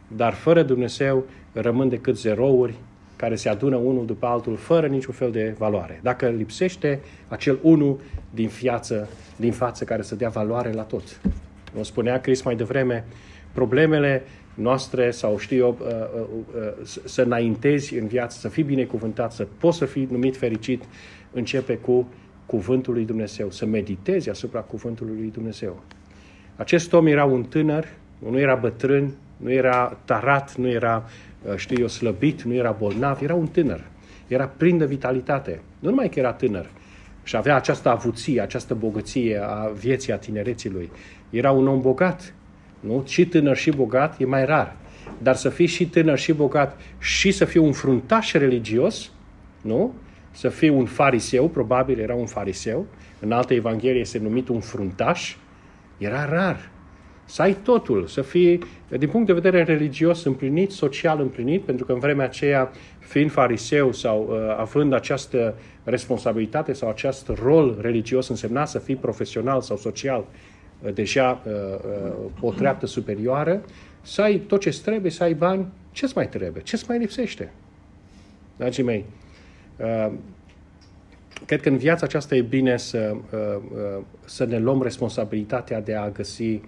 dar 0.09 0.33
fără 0.33 0.63
Dumnezeu 0.63 1.25
rămân 1.53 1.89
decât 1.89 2.19
zerouri 2.19 2.75
care 3.17 3.35
se 3.35 3.49
adună 3.49 3.77
unul 3.77 4.07
după 4.07 4.27
altul 4.27 4.57
fără 4.57 4.87
niciun 4.87 5.15
fel 5.15 5.31
de 5.31 5.55
valoare. 5.59 6.01
Dacă 6.03 6.29
lipsește 6.29 7.01
acel 7.29 7.59
unul 7.63 8.01
din, 8.31 8.49
fiață, 8.49 9.09
din 9.37 9.53
față 9.53 9.85
care 9.85 10.03
să 10.03 10.15
dea 10.15 10.29
valoare 10.29 10.73
la 10.73 10.83
tot. 10.83 11.21
Nu 11.75 11.83
spunea 11.83 12.21
Chris 12.21 12.43
mai 12.43 12.57
devreme, 12.57 13.05
problemele 13.53 14.23
noastre 14.55 15.11
sau 15.11 15.39
știu 15.39 15.57
eu, 15.57 15.79
uh, 15.81 15.87
uh, 15.89 16.27
uh, 16.63 16.87
să 17.05 17.23
înaintezi 17.23 17.99
în 17.99 18.07
viață, 18.07 18.39
să 18.39 18.49
fii 18.49 18.63
binecuvântat, 18.63 19.33
să 19.33 19.47
poți 19.59 19.79
să 19.79 19.85
fii 19.85 20.09
numit 20.11 20.37
fericit, 20.37 20.85
începe 21.33 21.75
cu 21.77 22.09
cuvântul 22.47 22.95
lui 22.95 23.05
Dumnezeu, 23.05 23.51
să 23.51 23.67
meditezi 23.67 24.31
asupra 24.31 24.61
cuvântului 24.61 25.17
lui 25.17 25.31
Dumnezeu. 25.31 25.83
Acest 26.57 26.93
om 26.93 27.07
era 27.07 27.25
un 27.25 27.43
tânăr, 27.43 27.87
nu 28.19 28.39
era 28.39 28.55
bătrân, 28.55 29.15
nu 29.37 29.53
era 29.53 29.99
tarat, 30.05 30.57
nu 30.57 30.69
era, 30.69 31.05
știu 31.57 31.77
eu, 31.81 31.89
slăbit, 31.89 32.43
nu 32.43 32.55
era 32.55 32.71
bolnav, 32.71 33.23
era 33.23 33.35
un 33.35 33.47
tânăr. 33.47 33.85
Era 34.29 34.47
plin 34.47 34.79
de 34.79 34.87
vitalitate. 34.87 35.61
Nu 35.79 35.89
numai 35.89 36.09
că 36.09 36.19
era 36.19 36.33
tânăr 36.33 36.67
și 37.23 37.37
avea 37.37 37.57
această 37.57 37.89
avuție, 37.89 38.41
această 38.41 38.75
bogăție 38.75 39.41
a 39.43 39.67
vieții, 39.67 40.13
a 40.13 40.17
tinereții 40.17 40.71
lui. 40.71 40.91
Era 41.31 41.51
un 41.51 41.69
om 41.69 41.81
bogat, 41.81 42.35
nu? 42.87 43.03
Și 43.07 43.27
tânăr 43.27 43.57
și 43.57 43.71
bogat 43.71 44.21
e 44.21 44.25
mai 44.25 44.45
rar. 44.45 44.77
Dar 45.23 45.35
să 45.35 45.49
fii 45.49 45.67
și 45.67 45.87
tânăr 45.89 46.19
și 46.19 46.33
bogat 46.33 46.81
și 46.99 47.31
să 47.31 47.45
fii 47.45 47.61
un 47.61 47.73
fruntaș 47.73 48.33
religios, 48.33 49.11
nu? 49.63 49.95
Să 50.31 50.49
fii 50.49 50.69
un 50.69 50.85
fariseu, 50.85 51.49
probabil 51.49 51.99
era 51.99 52.15
un 52.15 52.27
fariseu, 52.27 52.87
în 53.21 53.33
altă 53.33 53.55
evanghelie 53.55 54.01
este 54.01 54.19
numit 54.19 54.49
un 54.49 54.61
fruntaș, 54.61 55.37
era 55.99 56.25
rar. 56.29 56.71
Să 57.25 57.43
ai 57.43 57.53
totul, 57.53 58.07
să 58.07 58.23
fii, 58.23 58.61
din 58.99 59.09
punct 59.09 59.27
de 59.27 59.33
vedere 59.33 59.63
religios, 59.63 60.25
împlinit, 60.25 60.71
social 60.71 61.21
împlinit, 61.21 61.63
pentru 61.63 61.85
că 61.85 61.93
în 61.93 61.99
vremea 61.99 62.25
aceea, 62.25 62.71
fiind 62.99 63.31
fariseu 63.31 63.93
sau 63.93 64.29
uh, 64.31 64.57
având 64.59 64.93
această 64.93 65.55
responsabilitate 65.85 66.73
sau 66.73 66.89
acest 66.89 67.29
rol 67.43 67.79
religios, 67.81 68.29
însemna 68.29 68.65
să 68.65 68.79
fii 68.79 68.97
profesional 68.97 69.61
sau 69.61 69.77
social 69.77 70.25
deja 70.91 71.43
uh, 71.47 71.53
uh, 71.53 72.31
o 72.41 72.53
treaptă 72.53 72.87
superioară, 72.87 73.63
să 74.03 74.23
ai 74.23 74.39
tot 74.39 74.61
ce 74.61 74.81
trebuie, 74.83 75.11
să 75.11 75.23
ai 75.23 75.35
bani, 75.35 75.67
ce-ți 75.93 76.13
mai 76.17 76.29
trebuie? 76.29 76.63
Ce-ți 76.63 76.85
mai 76.89 76.99
lipsește? 76.99 77.53
Dragii 78.57 78.83
mei, 78.83 79.05
uh, 79.77 80.13
cred 81.47 81.61
că 81.61 81.69
în 81.69 81.77
viața 81.77 82.07
aceasta 82.07 82.35
e 82.35 82.43
bine 82.43 82.77
să, 82.77 83.17
să 84.25 84.45
ne 84.45 84.59
luăm 84.59 84.83
responsabilitatea 84.83 85.81
de 85.81 85.95
a 85.95 86.09
găsi, 86.09 86.61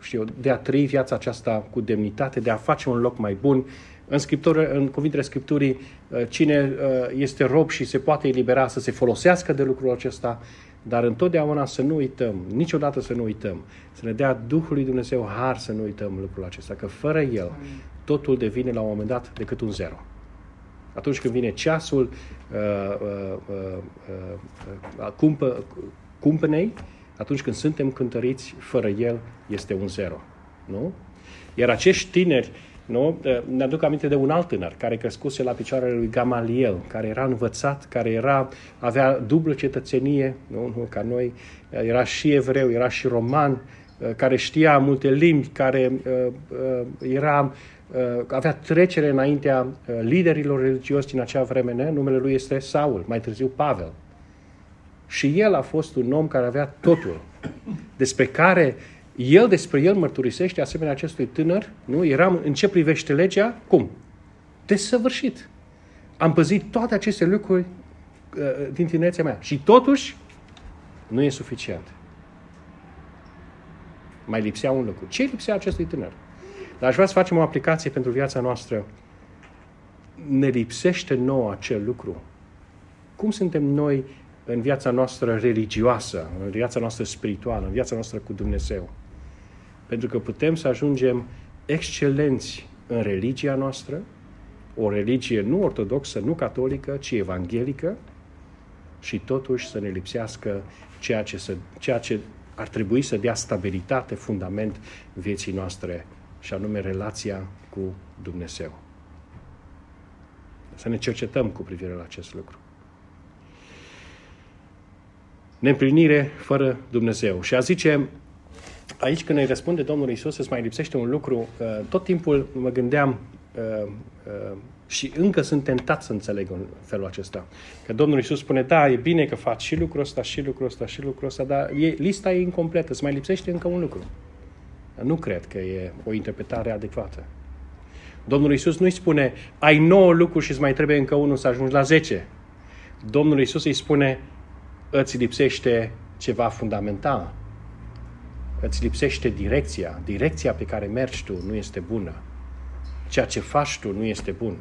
știu, 0.00 0.24
de 0.40 0.50
a 0.50 0.56
trăi 0.56 0.86
viața 0.86 1.14
aceasta 1.14 1.66
cu 1.70 1.80
demnitate, 1.80 2.40
de 2.40 2.50
a 2.50 2.56
face 2.56 2.88
un 2.88 2.98
loc 2.98 3.18
mai 3.18 3.36
bun. 3.40 3.64
În, 4.08 4.18
scriptură, 4.18 4.72
în 4.72 4.88
cuvintele 4.88 5.22
Scripturii, 5.22 5.80
cine 6.28 6.72
este 7.16 7.44
rob 7.44 7.70
și 7.70 7.84
se 7.84 7.98
poate 7.98 8.28
elibera 8.28 8.68
să 8.68 8.80
se 8.80 8.90
folosească 8.90 9.52
de 9.52 9.62
lucrul 9.62 9.90
acesta, 9.90 10.40
dar 10.82 11.04
întotdeauna 11.04 11.64
să 11.64 11.82
nu 11.82 11.94
uităm, 11.94 12.34
niciodată 12.52 13.00
să 13.00 13.12
nu 13.12 13.22
uităm, 13.22 13.64
să 13.92 14.04
ne 14.04 14.12
dea 14.12 14.34
Duhul 14.46 14.74
lui 14.74 14.84
Dumnezeu 14.84 15.28
har 15.36 15.56
să 15.56 15.72
nu 15.72 15.82
uităm 15.82 16.18
lucrul 16.20 16.44
acesta, 16.44 16.74
că 16.74 16.86
fără 16.86 17.20
El 17.20 17.52
totul 18.04 18.36
devine 18.36 18.72
la 18.72 18.80
un 18.80 18.88
moment 18.88 19.08
dat 19.08 19.32
decât 19.32 19.60
un 19.60 19.70
zero. 19.70 20.00
Atunci 20.94 21.20
când 21.20 21.34
vine 21.34 21.50
ceasul 21.50 22.10
uh, 22.52 22.58
uh, 23.00 23.38
uh, 23.48 23.78
uh, 24.98 25.12
cumpă, 25.16 25.64
cumpănei, 26.18 26.72
atunci 27.16 27.42
când 27.42 27.56
suntem 27.56 27.90
cântăriți, 27.90 28.54
fără 28.58 28.88
El 28.88 29.18
este 29.46 29.74
un 29.74 29.88
zero. 29.88 30.20
Nu? 30.64 30.92
Iar 31.54 31.70
acești 31.70 32.10
tineri 32.10 32.50
Nu? 32.88 33.18
Ne 33.50 33.64
aduc 33.64 33.82
aminte 33.82 34.08
de 34.08 34.14
un 34.14 34.30
alt 34.30 34.48
tânăr 34.48 34.74
care 34.78 34.96
crescuse 34.96 35.42
la 35.42 35.52
picioarele 35.52 35.96
lui 35.96 36.08
Gamaliel, 36.10 36.76
care 36.86 37.06
era 37.06 37.24
învățat, 37.24 37.86
care 37.88 38.10
era, 38.10 38.48
avea 38.78 39.18
dublă 39.18 39.52
cetățenie, 39.52 40.34
nu? 40.46 40.72
nu 40.76 40.86
ca 40.88 41.02
noi, 41.02 41.32
era 41.70 42.04
și 42.04 42.32
evreu, 42.32 42.70
era 42.70 42.88
și 42.88 43.06
roman, 43.06 43.60
care 44.16 44.36
știa 44.36 44.78
multe 44.78 45.10
limbi, 45.10 45.46
care 45.46 45.92
uh, 45.92 46.32
uh, 46.48 46.86
era, 47.12 47.52
uh, 47.92 48.24
avea 48.28 48.52
trecere 48.52 49.08
înaintea 49.08 49.66
liderilor 50.00 50.60
religioși 50.60 51.06
din 51.06 51.20
acea 51.20 51.42
vreme. 51.42 51.90
Numele 51.92 52.16
lui 52.16 52.32
este 52.32 52.58
Saul, 52.58 53.04
mai 53.06 53.20
târziu 53.20 53.46
Pavel. 53.46 53.92
Și 55.06 55.40
el 55.40 55.54
a 55.54 55.60
fost 55.60 55.96
un 55.96 56.12
om 56.12 56.28
care 56.28 56.46
avea 56.46 56.74
totul, 56.80 57.20
despre 57.96 58.26
care 58.26 58.74
el 59.18 59.48
despre 59.48 59.80
el 59.80 59.94
mărturisește 59.94 60.60
asemenea 60.60 60.92
acestui 60.92 61.26
tânăr, 61.26 61.70
nu? 61.84 62.04
Eram 62.04 62.40
în 62.44 62.54
ce 62.54 62.68
privește 62.68 63.12
legea, 63.12 63.60
cum? 63.66 63.90
Desăvârșit. 64.66 65.48
Am 66.16 66.32
păzit 66.32 66.70
toate 66.70 66.94
aceste 66.94 67.24
lucruri 67.24 67.64
uh, 68.36 68.68
din 68.72 68.86
tinerețea 68.86 69.24
mea. 69.24 69.38
Și 69.40 69.58
totuși, 69.62 70.16
nu 71.08 71.22
e 71.22 71.28
suficient. 71.28 71.92
Mai 74.24 74.40
lipsea 74.40 74.70
un 74.70 74.84
lucru. 74.84 75.06
Ce 75.08 75.22
lipsea 75.22 75.54
acestui 75.54 75.84
tânăr? 75.84 76.12
Dar 76.78 76.88
aș 76.88 76.94
vrea 76.94 77.06
să 77.06 77.12
facem 77.12 77.36
o 77.36 77.42
aplicație 77.42 77.90
pentru 77.90 78.10
viața 78.10 78.40
noastră. 78.40 78.84
Ne 80.28 80.48
lipsește 80.48 81.14
nouă 81.14 81.52
acel 81.52 81.84
lucru. 81.84 82.22
Cum 83.16 83.30
suntem 83.30 83.64
noi 83.64 84.04
în 84.44 84.60
viața 84.60 84.90
noastră 84.90 85.34
religioasă, 85.34 86.30
în 86.44 86.50
viața 86.50 86.80
noastră 86.80 87.04
spirituală, 87.04 87.66
în 87.66 87.72
viața 87.72 87.94
noastră 87.94 88.18
cu 88.18 88.32
Dumnezeu? 88.32 88.90
Pentru 89.88 90.08
că 90.08 90.18
putem 90.18 90.54
să 90.54 90.68
ajungem 90.68 91.24
excelenți 91.66 92.66
în 92.86 93.02
religia 93.02 93.54
noastră, 93.54 94.02
o 94.76 94.90
religie 94.90 95.40
nu 95.40 95.62
ortodoxă, 95.62 96.18
nu 96.18 96.32
catolică, 96.32 96.96
ci 96.96 97.10
evanghelică, 97.10 97.96
și 99.00 99.18
totuși 99.18 99.68
să 99.68 99.80
ne 99.80 99.88
lipsească 99.88 100.62
ceea 100.98 101.22
ce, 101.22 101.38
să, 101.38 101.54
ceea 101.78 101.98
ce 101.98 102.18
ar 102.54 102.68
trebui 102.68 103.02
să 103.02 103.16
dea 103.16 103.34
stabilitate, 103.34 104.14
fundament 104.14 104.80
vieții 105.12 105.52
noastre, 105.52 106.06
și 106.40 106.54
anume 106.54 106.80
relația 106.80 107.46
cu 107.70 107.94
Dumnezeu. 108.22 108.78
Să 110.74 110.88
ne 110.88 110.98
cercetăm 110.98 111.46
cu 111.46 111.62
privire 111.62 111.92
la 111.92 112.02
acest 112.02 112.34
lucru. 112.34 112.58
Neîmplinire 115.58 116.30
fără 116.36 116.78
Dumnezeu. 116.90 117.42
Și 117.42 117.54
a 117.54 117.60
zice, 117.60 118.08
aici 118.98 119.24
când 119.24 119.38
îi 119.38 119.44
răspunde 119.44 119.82
Domnul 119.82 120.10
Isus, 120.10 120.36
îți 120.36 120.50
mai 120.50 120.62
lipsește 120.62 120.96
un 120.96 121.10
lucru. 121.10 121.48
Uh, 121.60 121.66
tot 121.88 122.04
timpul 122.04 122.46
mă 122.52 122.70
gândeam 122.70 123.18
uh, 123.54 123.90
uh, 124.26 124.56
și 124.86 125.12
încă 125.16 125.40
sunt 125.40 125.64
tentat 125.64 126.02
să 126.02 126.12
înțeleg 126.12 126.50
în 126.50 126.60
felul 126.84 127.06
acesta. 127.06 127.46
Că 127.86 127.92
Domnul 127.92 128.18
Isus 128.18 128.38
spune, 128.38 128.62
da, 128.62 128.88
e 128.88 128.96
bine 128.96 129.24
că 129.24 129.34
faci 129.34 129.62
și 129.62 129.76
lucrul 129.76 130.00
ăsta, 130.00 130.22
și 130.22 130.42
lucrul 130.42 130.66
ăsta, 130.66 130.86
și 130.86 131.02
lucrul 131.02 131.28
ăsta, 131.28 131.44
dar 131.44 131.70
e, 131.70 131.86
lista 131.86 132.32
e 132.32 132.40
incompletă, 132.40 132.86
îți 132.90 133.02
mai 133.02 133.12
lipsește 133.12 133.50
încă 133.50 133.68
un 133.68 133.80
lucru. 133.80 134.04
Nu 135.02 135.14
cred 135.14 135.46
că 135.46 135.58
e 135.58 135.92
o 136.04 136.12
interpretare 136.12 136.70
adecvată. 136.70 137.24
Domnul 138.24 138.52
Isus 138.52 138.78
nu-i 138.78 138.90
spune, 138.90 139.32
ai 139.58 139.78
nouă 139.78 140.12
lucruri 140.12 140.44
și 140.44 140.50
îți 140.50 140.60
mai 140.60 140.72
trebuie 140.72 140.96
încă 140.96 141.14
unul 141.14 141.36
să 141.36 141.48
ajungi 141.48 141.72
la 141.72 141.82
zece. 141.82 142.26
Domnul 143.10 143.40
Isus 143.40 143.64
îi 143.64 143.72
spune, 143.72 144.18
îți 144.90 145.16
lipsește 145.16 145.90
ceva 146.18 146.48
fundamental 146.48 147.32
îți 148.60 148.82
lipsește 148.82 149.28
direcția. 149.28 150.00
Direcția 150.04 150.52
pe 150.52 150.64
care 150.64 150.86
mergi 150.86 151.24
tu 151.24 151.42
nu 151.46 151.54
este 151.54 151.80
bună. 151.80 152.14
Ceea 153.08 153.26
ce 153.26 153.40
faci 153.40 153.78
tu 153.78 153.92
nu 153.92 154.04
este 154.04 154.30
bun. 154.30 154.56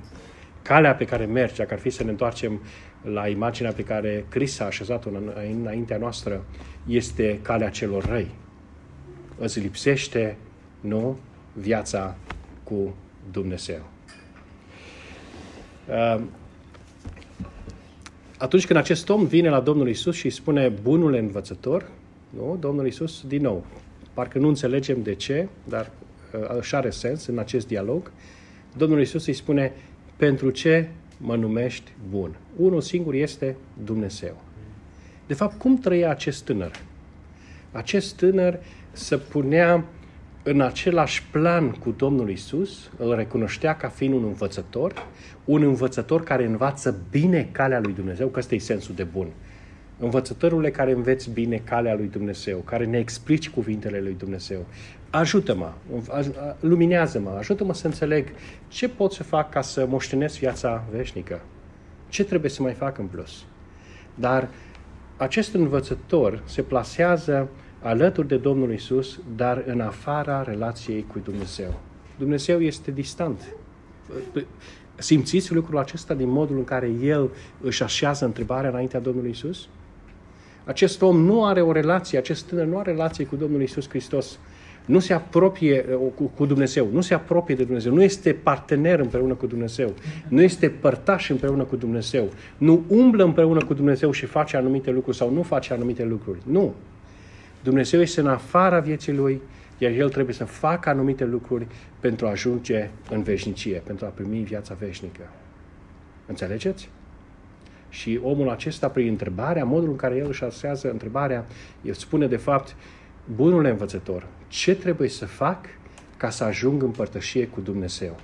Calea 0.62 0.96
pe 0.96 1.06
care 1.06 1.26
mergi, 1.26 1.56
dacă 1.58 1.74
ar 1.74 1.80
fi 1.80 1.90
să 1.90 2.04
ne 2.04 2.10
întoarcem 2.10 2.62
la 3.02 3.28
imaginea 3.28 3.72
pe 3.72 3.84
care 3.84 4.26
Cris 4.30 4.60
a 4.60 4.66
așezat-o 4.66 5.10
înaintea 5.52 5.98
noastră, 5.98 6.46
este 6.88 7.40
calea 7.42 7.70
celor 7.70 8.06
răi. 8.06 8.32
Îți 9.38 9.60
lipsește, 9.60 10.38
nu, 10.80 11.18
viața 11.54 12.16
cu 12.64 12.96
Dumnezeu. 13.32 13.82
Uh, 15.90 16.22
atunci 18.38 18.66
când 18.66 18.80
acest 18.80 19.10
om 19.10 19.26
vine 19.26 19.50
la 19.50 19.60
Domnul 19.60 19.90
Isus 19.90 20.16
și 20.16 20.26
îi 20.26 20.32
spune 20.32 20.70
bunul 20.70 21.14
învățător, 21.14 21.90
nu? 22.30 22.58
Domnul 22.60 22.88
Isus, 22.88 23.24
din 23.28 23.42
nou, 23.42 23.66
Parcă 24.18 24.40
nu 24.40 24.48
înțelegem 24.48 25.02
de 25.02 25.14
ce, 25.14 25.48
dar 25.64 25.92
uh, 26.34 26.58
așa 26.60 26.78
are 26.78 26.90
sens 26.90 27.26
în 27.26 27.38
acest 27.38 27.68
dialog. 27.68 28.12
Domnul 28.78 29.02
Isus 29.02 29.28
îi 29.28 29.34
spune, 29.34 29.72
pentru 30.16 30.50
ce 30.50 30.90
mă 31.18 31.36
numești 31.36 31.92
bun? 32.10 32.36
Unul 32.56 32.82
singur 32.82 33.14
este 33.14 33.56
Dumnezeu. 33.84 34.42
De 35.28 35.34
fapt, 35.34 35.60
cum 35.60 35.78
trăia 35.78 36.10
acest 36.10 36.44
tânăr? 36.44 36.72
Acest 37.72 38.16
tânăr 38.16 38.60
să 38.92 39.18
punea 39.18 39.86
în 40.44 40.62
același 40.62 41.24
plan 41.24 41.72
cu 41.72 41.94
Domnul 41.98 42.30
Isus, 42.30 42.90
îl 42.98 43.16
recunoștea 43.16 43.76
ca 43.76 43.88
fiind 43.88 44.14
un 44.14 44.24
învățător, 44.24 44.94
un 45.46 45.62
învățător 45.62 46.24
care 46.24 46.46
învață 46.46 47.02
bine 47.12 47.50
calea 47.52 47.80
lui 47.80 47.94
Dumnezeu, 47.94 48.28
că 48.28 48.40
ăsta 48.40 48.56
e 48.56 48.60
sensul 48.60 48.96
de 48.96 49.04
bun 49.04 49.28
învățătorule 50.00 50.72
care 50.72 50.92
înveți 50.92 51.30
bine 51.30 51.62
calea 51.64 51.96
lui 51.96 52.08
Dumnezeu, 52.08 52.58
care 52.58 52.86
ne 52.86 52.98
explici 52.98 53.50
cuvintele 53.50 54.00
lui 54.00 54.16
Dumnezeu, 54.18 54.66
ajută-mă, 55.10 55.74
luminează-mă, 56.60 57.30
ajută-mă 57.38 57.74
să 57.74 57.88
înțeleg 57.88 58.28
ce 58.68 58.90
pot 58.90 59.12
să 59.12 59.24
fac 59.24 59.50
ca 59.50 59.62
să 59.62 59.86
moștenesc 59.90 60.38
viața 60.38 60.84
veșnică. 60.92 61.42
Ce 62.10 62.24
trebuie 62.24 62.52
să 62.52 62.62
mai 62.62 62.74
fac 62.74 62.98
în 62.98 63.06
plus? 63.06 63.46
Dar 64.16 64.48
acest 65.18 65.54
învățător 65.54 66.44
se 66.46 66.62
plasează 66.62 67.50
alături 67.82 68.28
de 68.28 68.38
Domnul 68.38 68.74
Isus, 68.74 69.20
dar 69.36 69.64
în 69.66 69.82
afara 69.82 70.44
relației 70.44 71.06
cu 71.12 71.20
Dumnezeu. 71.20 71.80
Dumnezeu 72.18 72.60
este 72.60 72.92
distant. 72.92 73.56
Simțiți 74.96 75.54
lucrul 75.54 75.78
acesta 75.78 76.14
din 76.14 76.30
modul 76.30 76.58
în 76.58 76.64
care 76.64 76.92
El 77.02 77.30
își 77.62 77.84
așează 77.84 78.26
întrebarea 78.26 78.70
înaintea 78.70 79.00
Domnului 79.00 79.30
Isus? 79.30 79.68
Acest 80.68 81.02
om 81.02 81.22
nu 81.22 81.46
are 81.46 81.62
o 81.62 81.72
relație, 81.72 82.18
acest 82.18 82.46
tânăr 82.46 82.66
nu 82.66 82.78
are 82.78 82.92
relație 82.92 83.26
cu 83.26 83.36
Domnul 83.36 83.62
Isus 83.62 83.90
Hristos. 83.90 84.40
Nu 84.86 85.00
se 85.00 85.14
apropie 85.14 85.86
uh, 85.90 85.98
cu, 86.16 86.24
cu 86.24 86.46
Dumnezeu, 86.46 86.90
nu 86.92 87.02
se 87.02 87.14
apropie 87.14 87.56
de 87.56 87.64
Dumnezeu, 87.64 87.94
nu 87.94 88.04
este 88.04 88.34
partener 88.34 89.00
împreună 89.00 89.34
cu 89.34 89.48
Dumnezeu, 89.48 89.94
nu 90.28 90.42
este 90.42 90.70
părtaș 90.70 91.30
împreună 91.30 91.64
cu 91.64 91.76
Dumnezeu, 91.76 92.30
nu 92.58 92.84
umblă 92.88 93.24
împreună 93.24 93.64
cu 93.66 93.74
Dumnezeu 93.74 94.12
și 94.12 94.26
face 94.26 94.58
anumite 94.58 94.92
lucruri 94.92 95.18
sau 95.18 95.34
nu 95.34 95.42
face 95.42 95.74
anumite 95.74 96.04
lucruri. 96.04 96.40
Nu. 96.44 96.74
Dumnezeu 97.64 98.02
este 98.02 98.20
în 98.20 98.28
afara 98.28 98.80
vieții 98.80 99.14
lui, 99.14 99.42
iar 99.78 99.92
el 99.92 100.10
trebuie 100.10 100.36
să 100.36 100.46
facă 100.46 100.90
anumite 100.90 101.26
lucruri 101.26 101.68
pentru 102.00 102.26
a 102.26 102.30
ajunge 102.30 102.90
în 103.10 103.24
veșnicie, 103.24 103.82
pentru 103.86 104.06
a 104.06 104.10
primi 104.10 104.44
viața 104.44 104.76
veșnică. 104.80 105.30
Înțelegeți? 106.26 106.90
Și 107.98 108.20
omul 108.24 108.50
acesta, 108.50 108.90
prin 108.90 109.08
întrebarea, 109.08 109.66
modul 109.66 109.90
în 109.90 109.96
care 109.96 110.16
el 110.16 110.28
își 110.28 110.44
asează 110.44 110.92
întrebarea, 110.92 111.46
el 111.82 111.94
spune 111.94 112.28
de 112.28 112.36
fapt, 112.36 112.76
bunule 113.36 113.70
învățător, 113.70 114.28
ce 114.48 114.76
trebuie 114.76 115.10
să 115.10 115.26
fac 115.26 115.66
ca 116.18 116.30
să 116.30 116.44
ajung 116.44 116.84
în 116.84 116.90
părtășie 116.90 117.48
cu 117.48 117.62
Dumnezeu? 117.62 118.16